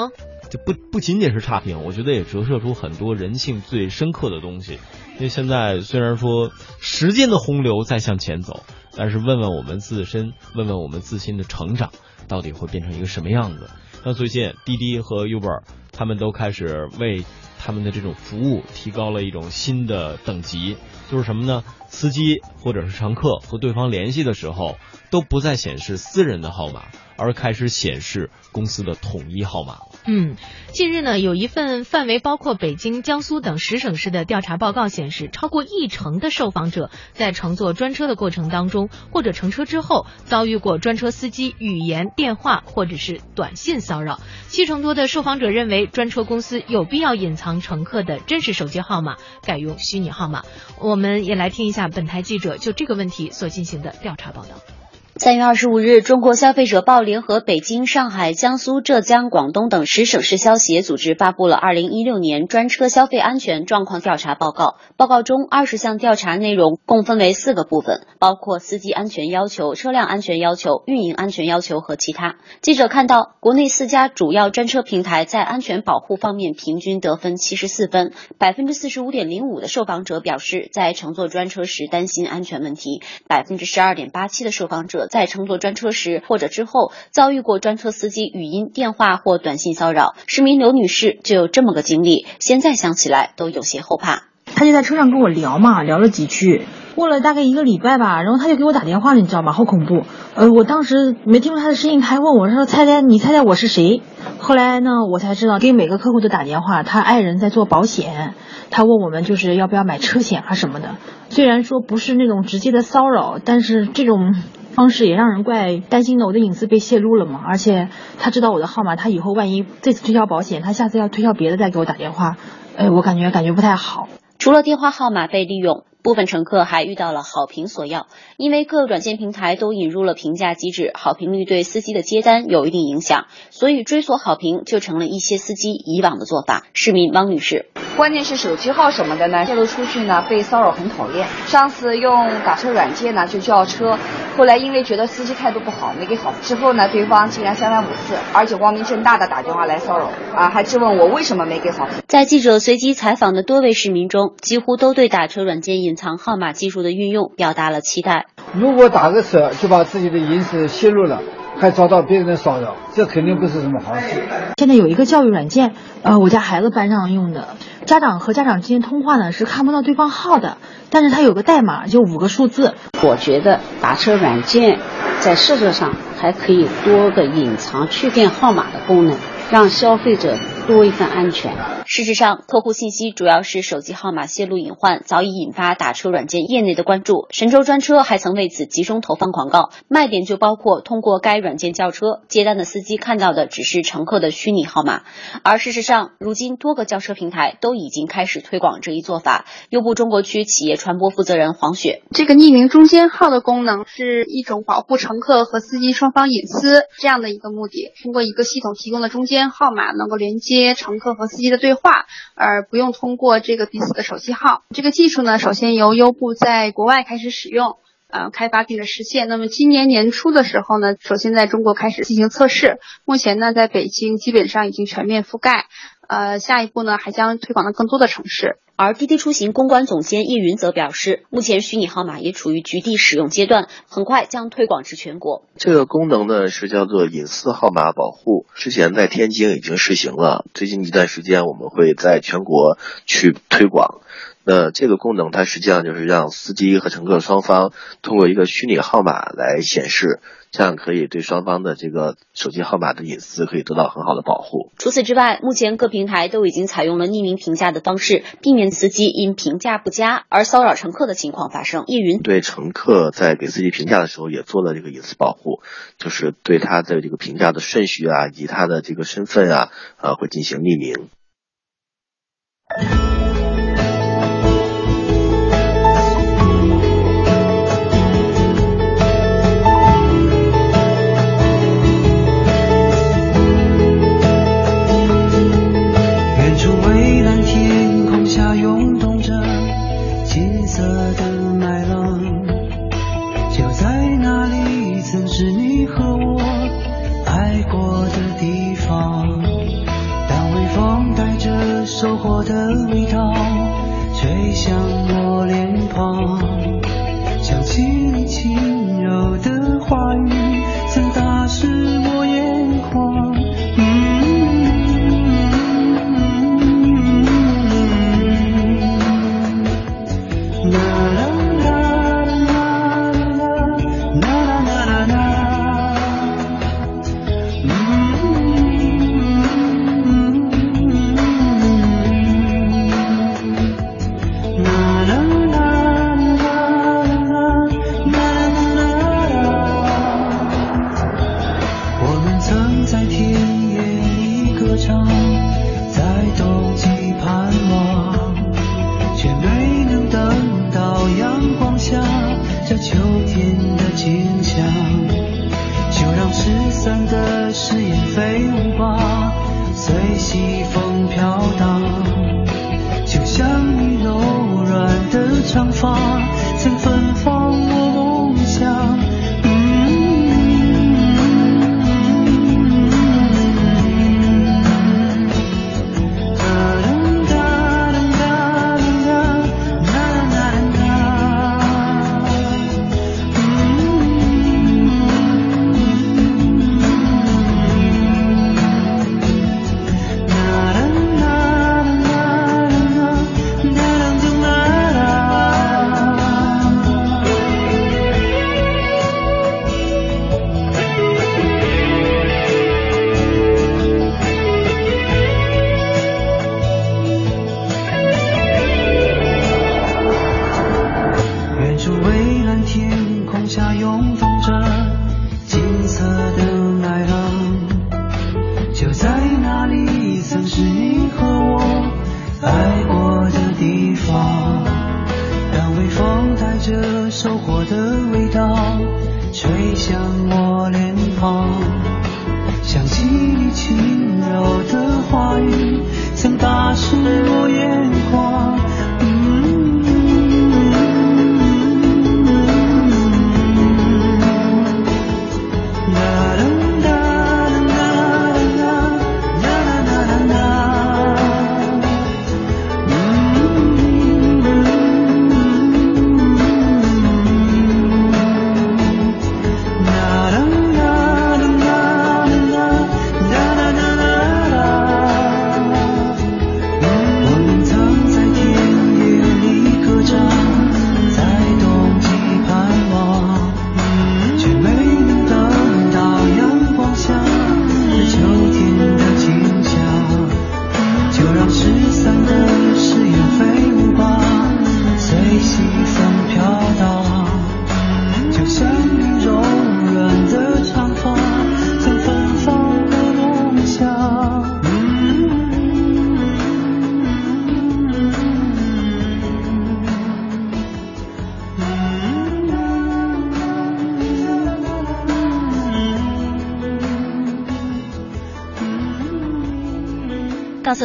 [0.49, 4.79] 就不不仅仅是差评，我觉得也折射出很多人性最深刻的东西。
[5.16, 8.62] 因为现在虽然说时间的洪流在向前走，
[8.97, 11.90] 但是问问我们自身，问问我们自身的成长，
[12.27, 13.68] 到底会变成一个什么样子？
[14.04, 17.24] 那最近滴滴和 Uber 他们都开始为
[17.58, 20.76] 他们的这种服务提高了一种新的等级，
[21.10, 21.64] 就是什么呢？
[21.88, 24.76] 司机或者是乘客和对方联系的时候，
[25.10, 26.82] 都不再显示私人的号码。
[27.16, 29.93] 而开始显示公司的统一号码了。
[30.06, 30.36] 嗯，
[30.72, 44.20] 近日呢，有一份范围包括北京、江苏等十省市的调查报告显示，超过一成的受访者在乘坐专车的过程当中，或者乘车之后，遭遇过专车司机语言、电话或者是短信骚扰。
[44.48, 50.42] 七成多的受访者认为，专车公司有必要隐藏乘客的真实手机号码，改用虚拟号码。
[50.80, 54.84] 我们也来听一下本台记者就这个问题所进行的调查报道。
[55.16, 64.74] 三月二十五日，中国消费者报联合北京、上海、江苏、浙江、广东等十省市消协组织发布了二零一六年专车消费安全状况调查报告。
[64.96, 72.34] 报告中，二十项调查内容共分为四个部分，包括司机安全要求、车辆安全要求、运营安全要求和其他。
[72.60, 85.03] 记者看到，国内四家主要专车平台在安全保护方面平均得分七十四分，百分之四十五点零五的受访者表示在乘坐专车时担心安全问题，百分之十二点八七的受访者。
[85.07, 94.24] 在乘坐专车时或者之后遭遇过专车司机语音、电话或短信骚扰，市民刘女士就有这么个经历，现在想起来都有些后怕。
[94.57, 99.52] 他就在车上跟我聊嘛，聊了几句，过了大概一个礼拜吧，然后他就给我打电话了，你知道吗？
[99.52, 100.02] 好恐怖！
[100.36, 104.02] 呃，我当时没听出他的声音，他还问我说：“猜猜你猜猜我是谁？”
[104.38, 108.34] 后来呢，我才知道给每个客户都打电话，他爱人在做保险，
[108.70, 110.96] 他问我们就是要不要买车险啊什么的。
[111.30, 114.34] 虽然说不是那种直接的骚扰，但是这种。
[114.75, 117.41] 方式也让人怪担心的，我的隐私被泄露了嘛？
[117.47, 122.37] 而且他知道我的号码，他以后万一这次推销保险，他下次要推销别的再给我打电话，
[122.77, 124.09] 哎，我感觉感觉不太好。
[124.39, 125.85] 除了电话号码被利用。
[126.05, 136.64] 部分乘客还遇到了好评索要，因为各软件平台都引入了评价机制，好评率对司机的接单有一定影响，所以追索好评就成了一些司机以往的做法。
[136.74, 141.26] 市民汪女士，关键是手机号什么的呢，泄露出去呢，被骚扰很讨厌。
[141.46, 143.98] 上次用打车软件呢就叫车，
[144.36, 151.94] 后来因为觉得司机态度不好，没给好之后呢，对方竟然三番五次，而且光明正大的打电话来骚扰，啊，还质问我为什么没给好评。
[152.07, 158.26] 在记者随机采访的多位市民中，几乎都对打车软件引隐藏号码技术的运用表达了期待。
[158.53, 161.22] 如果打个车就把自己的隐私泄露了，
[161.57, 164.20] 还遭到别人的骚扰，这肯定不是什么好事。
[164.59, 165.72] 现在有一个教育软件，
[166.03, 167.47] 呃，我家孩子班上用的，
[167.86, 170.59] 家长和家长之间通话呢是看不到对方号的，
[170.90, 172.74] 但是它有个代码，就五个数字。
[173.01, 174.80] 我觉得打车软件
[175.20, 179.16] 在设置上还可以多个隐藏去电号码的功能。
[179.51, 180.34] 让消费者
[180.66, 181.54] 多一份安全。
[181.86, 187.26] 事实上，客户信息主要是手机号码泄露隐患，早已引发打车软件业内的关注。
[187.28, 195.02] 神州专车还曾为此集中投放广告，卖点就包括通过该软件叫车，接单的司机看到的只是乘客的虚拟号码。
[195.42, 199.44] 而事实上，如今多个叫车平台都已经开始推广这一做法。
[199.68, 209.34] 优步中国区企业传播负责人黄雪：这个匿名中间号的功能是一种保护乘客和司机双方隐私这样的一个目的，通过一个系统提供的中间。
[209.34, 214.62] 间号码能够连接接乘客和司机的对话，而不用通过这个彼此的手机号。
[214.74, 217.78] 这个技术呢，首先由优步在国外开始使用，
[218.09, 219.26] 呃，开发并且实现。
[219.28, 225.66] 那么今年年初的时候呢，首先在中国开始进行测试，目前呢，在北京基本上已经全面覆盖。
[226.09, 228.59] 呃，下一步呢，还将推广到更多的城市。
[228.76, 235.44] 而滴滴出行公关总监叶云则表示，目前虚拟号码也处于局地使用阶段，很快将推广至全国。
[235.57, 242.76] 这个功能呢是叫做隐私号码保护，之前在天津已经实行了，最近一段时间我们会在全国
[243.07, 244.00] 去推广。
[244.42, 250.20] 那这个功能它实际上就是让司机和乘客双方通过一个虚拟号码来显示。
[250.55, 254.70] 这样可以对双方的这个手机号码的隐私可以得到很好的保护。
[254.78, 261.82] 除此之外，目前各平台都已经采用了匿名评价的方式，避免司机因评价不佳而骚扰乘客的情况发生。
[261.88, 265.61] 叶云对乘客在给司机评价的时候也做了这个隐私保护，
[265.98, 271.09] 就是对他的这个评价的顺序啊，以及他的这个身份啊，呃，会进行匿名。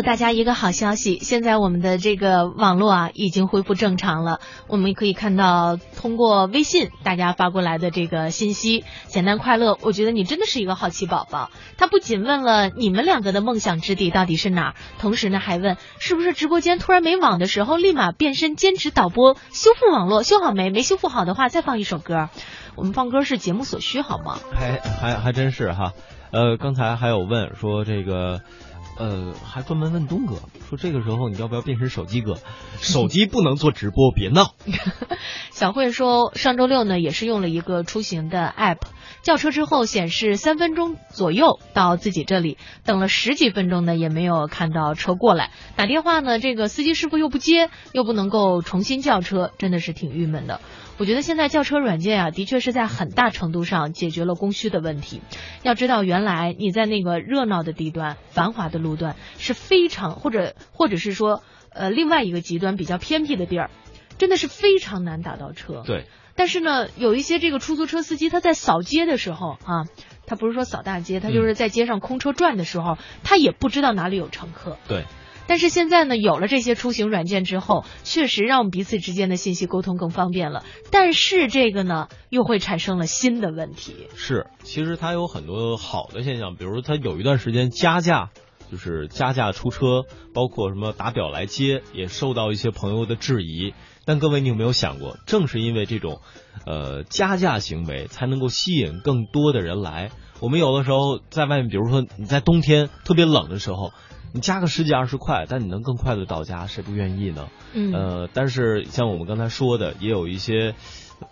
[0.02, 4.39] 大家一个好消息，现在我们的这个网络啊已经恢复正常了。
[4.68, 9.78] 我们可以看到通过微信大家发过来的这个信息，简单快乐。
[9.82, 11.50] 我觉得你真的是一个好奇宝宝。
[11.78, 20.70] 他不仅问了你们两个的梦想之地到底是哪儿，同时呢还问是不是直播间突然没网的时候，立马变身兼职导播，修复网络，修好没？
[20.70, 22.30] 没修复好的话，再放一首歌。
[22.76, 24.39] 我们放歌是节目所需，好吗？
[24.54, 25.93] 还还还真是哈，
[26.32, 28.41] 呃，刚才还有问说这个，
[29.00, 30.36] 呃，还专门问东哥
[30.68, 32.38] 说这个时候你要不要变成手机哥？
[32.82, 34.54] 手机不能做直播，别闹。
[35.52, 38.80] 小慧说，上周六呢也是用了一个出行的 app，
[39.24, 50.60] 叫车之后显示三分钟左右到自己这里，等了十几分钟呢也没有看到车过来，打电话呢这个司机师傅又不接，又不能够重新叫车，真的是挺郁闷的。
[51.00, 55.22] 我觉得现在叫车软件啊，的确是在很大程度上解决了供需的问题。
[55.64, 63.72] 要知道，原来你在那个热闹的地段、繁华的路段是非常，或者或者是说，呃，另外一个极端比较偏僻的地儿，
[64.18, 65.84] 真的是非常难打到车。
[65.86, 66.06] 对。
[66.36, 69.86] 但是呢，有一些这个出租车司机，他在扫街的时候啊，
[70.26, 74.78] 他不是说扫大街，他就是在街上空车转的时候，他也不知道哪里有乘客。
[74.89, 75.06] 对。
[75.50, 80.64] 但是现在呢，有了这些出行软件之后，确实让我们彼此之间的信息沟通更方便了。
[80.91, 83.95] 但是这个呢，又会产生了新的问题。
[84.16, 88.30] 是，其实它有很多好的现象，比如它有一段时间加价，
[88.72, 90.04] 就是加价出车，
[90.36, 93.74] 包括什么打表来接，也受到一些朋友的质疑。
[94.06, 96.22] 但各位，你有没有想过，正是因为这种，
[96.68, 100.12] 呃，加价行为，才能够吸引更多的人来。
[100.41, 103.91] 我们有的时候在外面，比如说你在冬天特别冷的时候。
[104.34, 107.49] 你加个十几二十块，但你能更快的到家，谁不愿意呢？
[107.73, 110.75] 嗯，呃，但是像我们刚才说的，也有一些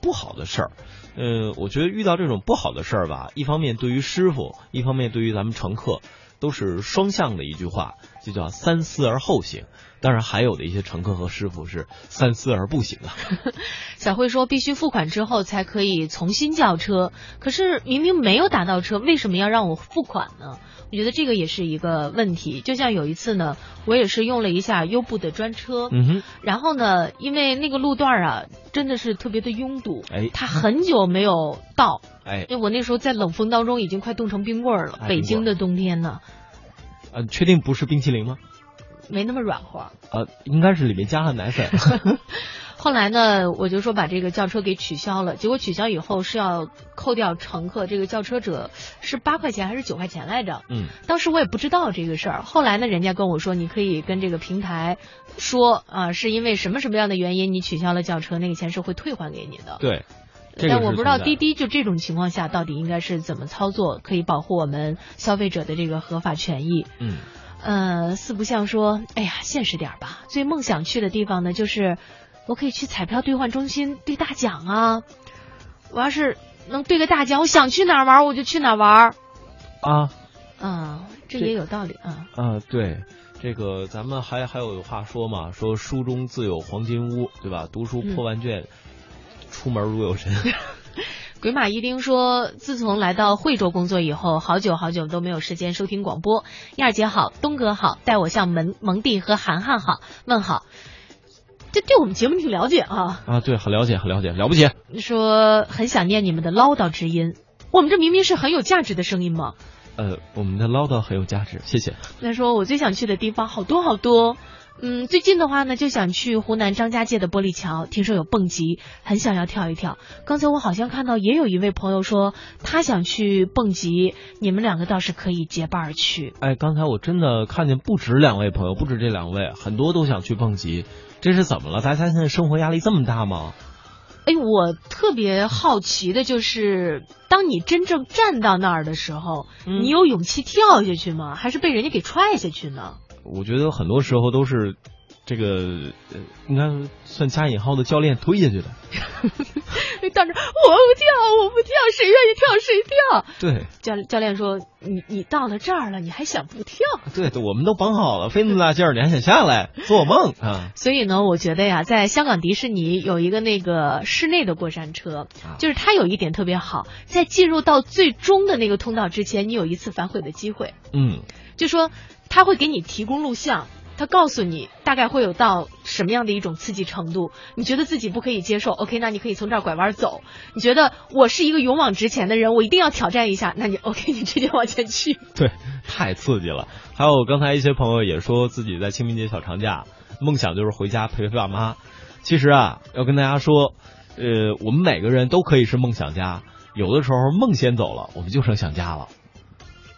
[0.01, 0.71] 不好的事儿。
[1.15, 6.01] 嗯，我觉得遇到这种不好的事儿吧，一方面对于师傅，一方面对于咱们乘客，
[6.39, 7.95] 都是双向的一句话。
[8.28, 9.63] 就叫三思而后行。
[9.99, 13.15] 当然，还有的一些乘客和师傅是三思而不行啊。
[13.97, 20.59] 小慧说，必须付款之后才可以重新叫车，可是明明没有打到车，为什么要让我付款呢？
[20.91, 22.61] 我觉得这个也是一个问题。
[22.61, 34.99] 就像有一次呢，我也是用了一下优步的专车，嗯哼，然后呢，因为那个路段啊，真的是特别的拥堵，哎，它很久没有到，哎，因为我那时候在冷风当中已经快冻成冰棍了。
[35.01, 36.19] 哎北京的冬天呢，
[37.14, 38.38] 呃，确定不是冰淇淋吗？
[39.10, 39.91] 没那么软和。
[40.12, 41.70] 呃，应该是里面加了奶粉。
[42.80, 48.70] 后来呢，我就说把这个轿车给取消了，结果取消以后是要扣掉乘客这个轿车者
[49.01, 50.62] 是八块钱还是九块钱来着？
[50.70, 54.97] 嗯，当时我也不知道这个事儿，后来呢，人家跟我说你可以跟这个平台
[55.38, 59.78] 说啊，是因为什么什么样的原因你取消了轿车，那个钱是会退还给你的。
[59.80, 60.05] 对。
[60.58, 66.86] 这个但我不知道滴滴就这种情况下到底应该是怎么操作，可以保护我们消费者的这个合法权益。
[66.99, 67.18] 嗯，
[67.64, 70.24] 呃，四不像说，哎呀，现实点儿吧。
[70.28, 71.97] 最梦想去的地方呢，就是
[72.47, 75.01] 我可以去彩票兑换中心兑大奖啊。
[75.91, 76.38] 我要是
[76.70, 79.16] 能兑个大奖，我想去哪儿玩我就去哪儿玩儿。
[79.82, 80.10] 啊
[80.60, 82.26] 嗯，这这也有道理啊。
[82.36, 83.03] 啊，对。
[83.39, 87.68] 这个咱们还还有话说嘛，说书中自有黄金屋，对吧？
[87.72, 88.66] 读书破万卷，
[89.58, 90.32] 出门如有神。
[91.41, 96.43] 鬼马一丁说，自从来到惠州工作以后，好久好久都没有时间收听广播。
[96.76, 100.64] 燕儿姐好，东哥好，代我向蒙蒙蒂和涵涵好问好。
[101.72, 103.22] 这对我们节目挺了解啊。
[103.26, 104.70] 啊，对，很了解，很了解，了不起。
[104.99, 107.36] 说很想念你们的唠叨之音，
[107.72, 109.53] 我们这明明是很有价值的声音嘛。
[109.95, 111.93] 呃，我们的唠叨很有价值，谢谢。
[112.22, 114.38] 他说我最想去的地方好多好多，
[114.80, 119.97] 嗯，最近的话呢就想去湖南张家界的玻璃桥，听说有蹦极，很想要跳一跳。
[120.25, 126.34] 刚才我好像看到也有一位朋友说他想去蹦极，你们两个倒是可以结伴去。
[126.41, 130.86] 哎，刚才我真的看见不止两位朋友，不止这两位，很多都想去蹦极，
[131.21, 131.82] 这是怎么了？
[131.82, 133.53] 大家现在生活压力这么大吗？
[134.25, 141.34] 哎，我特别好奇的就是，当你真正站到那儿的时候，嗯你有勇气跳下去吗？
[141.34, 142.97] 还是被人家给踹下去呢？
[143.34, 144.75] 我觉得很多时候都是
[145.25, 148.65] 这个，呃，应该算加引号的教练推下去的。
[150.13, 151.05] 当着我不跳，
[151.41, 153.25] 我不跳，谁愿意跳谁跳。
[153.39, 156.78] 对教教练说：“你你到了这儿了，你还想不跳
[157.13, 159.71] 对对，我们都绑好了，费那么大劲儿，你还想下来？
[159.86, 165.28] 做梦啊！？”所以呢，我觉得呀，在香港迪士尼有一个那个室内的过山车，
[165.59, 170.73] 就是它有一点特别好，在进入到最终的那个通道之前，你有一次反悔的机会。
[170.93, 171.21] 嗯，
[171.57, 171.91] 就说
[172.30, 173.67] 他会给你提供录像，
[173.97, 180.21] 他告诉你大概会有到什么样的一种刺激程度，你觉得自己不可以接受，OK，那你可以从这儿拐弯走。
[180.53, 185.17] 你觉得我是一个勇往直前的人，我一定要挑战一下，那你 OK，你直接往前去。
[185.36, 185.51] 对，
[185.88, 186.67] 太刺激了。
[186.95, 189.86] 还有刚才一些朋友也说自己在清明节小长假
[190.21, 191.75] 梦想就是回家陪陪爸妈。
[192.23, 193.73] 其实啊，要跟大家说，
[194.17, 196.43] 呃，我们每个人都可以是梦想家，
[196.75, 199.07] 有的时候梦先走了，我们就剩想家了，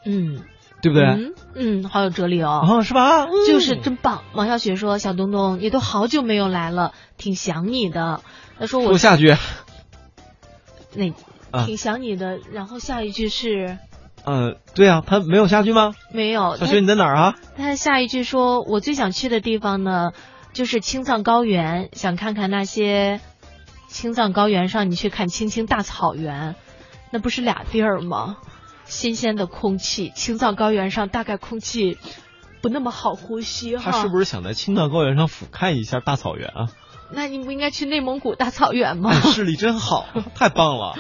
[0.06, 0.42] 嗯，
[0.82, 1.06] 对不对？
[1.06, 2.64] 嗯嗯，好有哲理哦。
[2.68, 3.26] 哦，是吧？
[3.48, 4.24] 就是真棒。
[4.34, 8.22] 王小雪说：“小东东，也都好久没有来了，挺想你的。”
[8.60, 9.36] 他说我说下句，
[10.94, 11.14] 那
[11.52, 13.78] 啊挺想你的，然后下一句是
[14.26, 15.96] 嗯、对啊，他没有下句吗？
[16.12, 16.56] 没有。
[16.58, 17.36] 小雪你在哪儿啊？
[17.58, 20.12] 他下一句说：“我最想去的地方呢，
[20.54, 23.22] 就是青藏高原，想看看那些
[23.88, 26.56] 青藏高原上，你去看青青大草原，
[27.12, 28.38] 那不是俩地儿吗？
[28.90, 31.98] 新鲜的空气，青藏高原上大概空气
[32.62, 33.92] 不那么好呼吸哈。
[33.92, 36.68] 他是不是想在青藏高原上俯瞰一下大草原啊？
[37.12, 39.12] 那你不应该去内蒙古大草原吗？
[39.14, 40.98] 哎视力真好， 太棒了！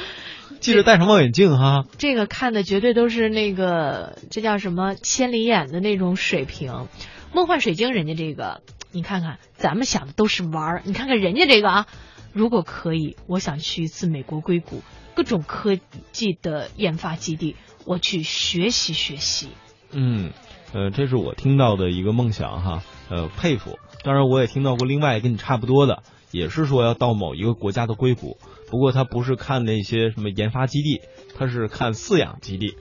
[0.59, 1.85] 记着戴上望远镜哈。
[1.97, 6.87] 这个看的绝对都是那个，这叫什么千里眼的那种水平。
[7.33, 8.61] 梦幻水晶人家这个，
[8.91, 11.85] 你看看，咱们想的都是玩儿，你看看人家这个啊，
[12.33, 14.81] 如果可以，我想去一次美国硅谷，
[15.13, 15.77] 各种科
[16.11, 17.55] 技的研发基地，
[17.85, 19.49] 我去学习学习。
[19.91, 20.31] 嗯，
[20.73, 23.79] 呃，这是我听到的一个梦想哈，呃，佩服。
[24.03, 28.37] 当然，我也听到过另外跟你差不多的，也是说要到某一个国家的硅谷，
[28.69, 31.01] 不过他不是看那些什么研发基地，
[31.37, 32.75] 他是看饲养基地，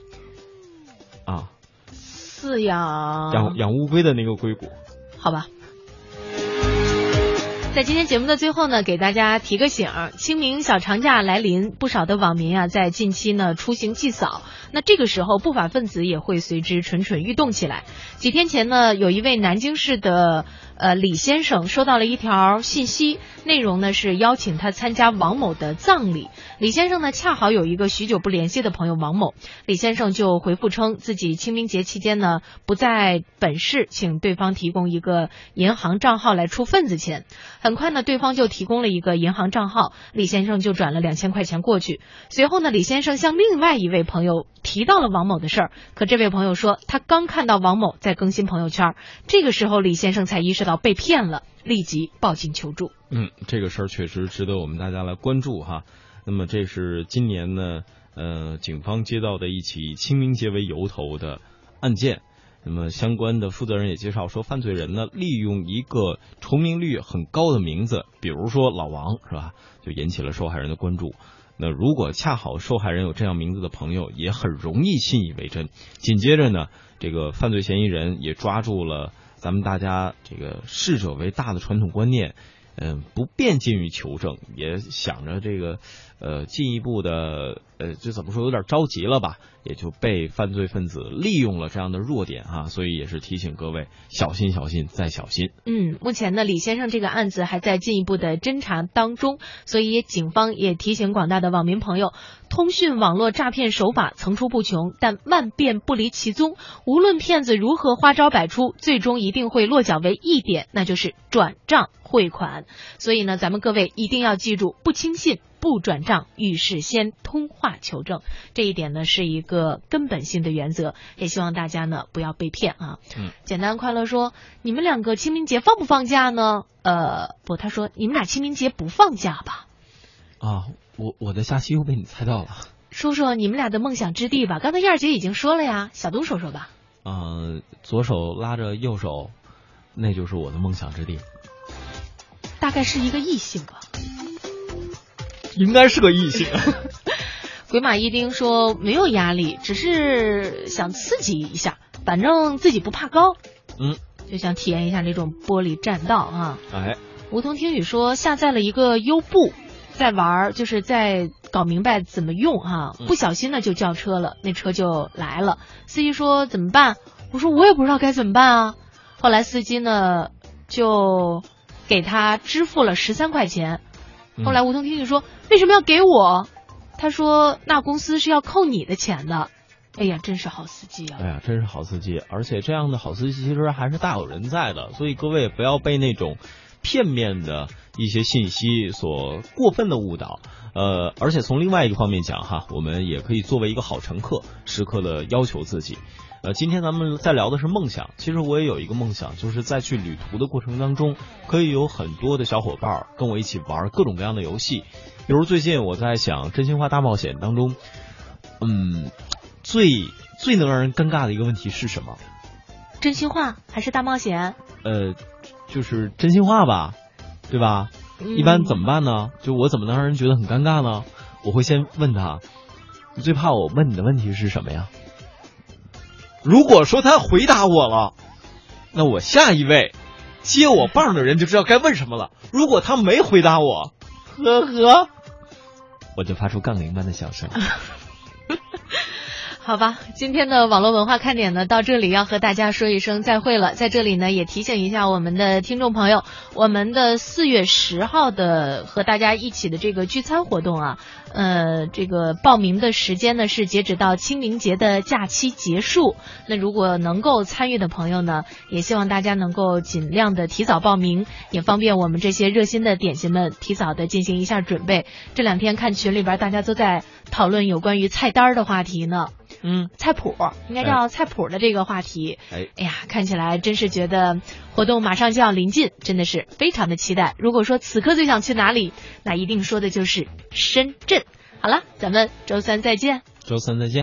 [1.25, 1.49] 啊，
[1.91, 4.69] 饲养养养乌龟的那个硅谷。
[5.17, 5.47] 好吧。
[7.79, 14.41] 在今天节目的最后呢，给大家提个醒儿：清明小长假来临，不少的网民啊，在近期呢出行祭扫。
[14.73, 17.85] 那这个时候，不法分子也会随之蠢蠢欲动起来。
[18.17, 20.43] 几天前呢，有一位南京市的
[20.79, 26.29] 呃，李先生收到了一条信息，内容呢是邀请他参加王某的葬礼。
[26.57, 29.33] 李先生呢恰好有一个许久不联系的朋友王某，
[29.65, 37.25] 李先生就回复称自己清明节期间呢不在本市，请对方提供一个银行账号来出份子钱。
[37.59, 41.99] 很快呢，对方就提供了一个银行账号，李先生就转了两千块钱过去。
[42.29, 48.95] 随后呢，李先生向另外一位朋友提到了王某的事儿，可这位朋友说他刚看到王某在更新朋友圈，
[49.27, 52.91] 这个时候李先生才意识到要被骗了，立即报警求助。
[53.09, 55.83] 嗯，这个事儿确实值得我们大家来关注哈。
[56.25, 57.81] 那么这是今年呢，
[58.15, 61.41] 呃，警方接到的一起清明节为由头的
[61.79, 62.21] 案件。
[62.63, 71.15] 那么相关的负责人也介绍说，犯罪人呢利用一个重名率很高的名字，比如说老王是吧，就引起了受害人的关注。
[71.57, 75.69] 那如果恰好受害人有这样名字的朋友，也很容易信以为真。
[75.97, 76.67] 紧接着呢，
[76.99, 82.35] 这个犯罪嫌疑人也抓住了咱们大家这个逝者为大的传统观念，
[82.75, 85.79] 嗯，不便进于求证，也想着这个
[86.19, 95.51] 呃进一步的呃，就怎么说有点着急了吧，也就被犯罪分子利用了这样的弱点哈，所以也是提醒各位小心小心再小心。
[95.65, 102.13] 嗯，目前呢，李先生这个案子还在进一步的侦查当中，所以警方也提醒广大的网民朋友，
[102.49, 106.57] 通讯网络诈骗手法层出不穷，但万变不离其宗。
[106.85, 112.65] 无论骗子如何花招百出，最终一定会落脚为一点，那就是转账汇款。
[112.97, 115.39] 所以呢，咱们各位一定要记住，不轻信。
[115.61, 118.21] 不转账，遇事先通话求证，
[118.53, 122.99] 这一点呢是一个根本性的原则，也希望大家呢不要被骗啊。
[123.17, 124.31] 嗯，简单快乐说，
[124.61, 126.63] 你们两个清明节放不放假呢？
[126.81, 129.67] 呃，不，他说你们俩清明节不放假吧？
[130.39, 130.67] 啊，
[130.99, 132.49] 我我的下期又被你猜到了。
[132.89, 134.59] 说说你们俩的梦想之地吧。
[134.59, 136.69] 刚才燕儿姐已经说了呀，小东说说吧。
[137.05, 139.31] 嗯、左手拉着右手，
[139.95, 141.17] 那就是我的梦想之地。
[142.59, 143.79] 大概是一个异性吧。
[145.55, 146.47] 应该是个异性。
[147.69, 153.35] 鬼马一丁说没有压力，只是想刺激一下，反正自己不怕高，
[153.79, 153.95] 嗯，
[154.29, 156.57] 就想体验一下那种玻璃栈道啊。
[156.73, 156.97] 哎，
[157.31, 159.53] 梧桐听雨说下载了一个优步，
[159.99, 165.59] 在玩儿，就是在搞明白怎么用哈、嗯不小心呢就叫车了，那车就来了。
[165.85, 166.95] 司机说怎么办？
[167.31, 168.75] 我说我也不知道该怎么办啊。
[169.19, 170.29] 后来司机呢
[170.67, 171.43] 就
[171.87, 173.81] 给他支付了十三块钱。
[174.37, 175.21] 嗯后来吴桐听雨说
[175.51, 176.47] 为什么要给我？
[176.97, 179.49] 他说那公司是要扣你的钱的。
[179.97, 181.17] 哎呀，真是好司机啊！
[181.19, 186.37] 哎呀，真是好司机，而且这样的好司机其实还是大有人在的，所以各位不要被那种
[186.81, 187.67] 片面的
[187.97, 190.39] 一些信息所过分的误导。
[190.75, 195.97] 呃，而且从另外一个方面讲哈，我们也可以作为一个好乘客，时刻的要求自己。
[196.41, 201.15] 呃，今天咱们在聊的是梦想，其实我也有一个梦想，就是在去旅途的过程当中，
[201.47, 204.83] 可以有很多的小伙伴跟我一起玩各种各样的游戏。
[205.27, 207.75] 比如最近我在想《真心话大冒险》当中，
[208.61, 209.11] 嗯，
[209.63, 209.89] 最
[210.39, 212.17] 最能让人尴尬的一个问题是什么？
[213.01, 214.55] 真心话还是大冒险？
[214.83, 215.13] 呃，
[215.69, 216.93] 就是真心话吧，
[217.49, 217.89] 对吧？
[218.21, 219.29] 嗯一般怎么办呢？
[219.41, 221.05] 就我怎么能让人觉得很尴尬呢？
[221.45, 222.39] 我会先问他，
[223.15, 224.89] 你最怕我问你的问题是什么呀？
[226.43, 228.13] 如果说他回答我了，
[228.91, 229.93] 那我下一位
[230.41, 232.31] 接我棒的人就知道该问什么了。
[232.51, 233.93] 如果他没回答我，
[234.37, 235.07] 呵呵，
[236.17, 237.49] 我就发出杠铃般的笑声。
[239.69, 243.75] 好吧，今天的网络文化看点呢，到这里要和大家说一声再会了。
[243.75, 246.23] 在这里呢，也提醒一下我们的听众朋友，
[246.55, 250.97] 我们的四月十号的和大家一起的这个聚餐活动啊，
[251.35, 256.15] 呃，这个报名的时间呢是截止到清明节的假期结束。
[256.47, 265.05] 那如果能够参与的朋友呢，也希望大家能够尽量的提早报名，也方便我们这些热心的点心们提早的进行一下准备。
[265.35, 269.27] 这两天看群里边大家都在讨论有关于菜单儿的话题呢。
[269.61, 270.35] 嗯，菜谱
[270.69, 272.37] 应该叫菜谱的这个话题。
[272.51, 274.39] 哎，哎呀，看起来真是觉得
[274.73, 277.35] 活动马上就要临近，真的是非常的期待。
[277.37, 281.23] 如果说此刻最想去哪里，那一定说的就是深圳。
[281.59, 283.21] 好了，咱们周三再见。
[283.43, 283.97] 周三再见。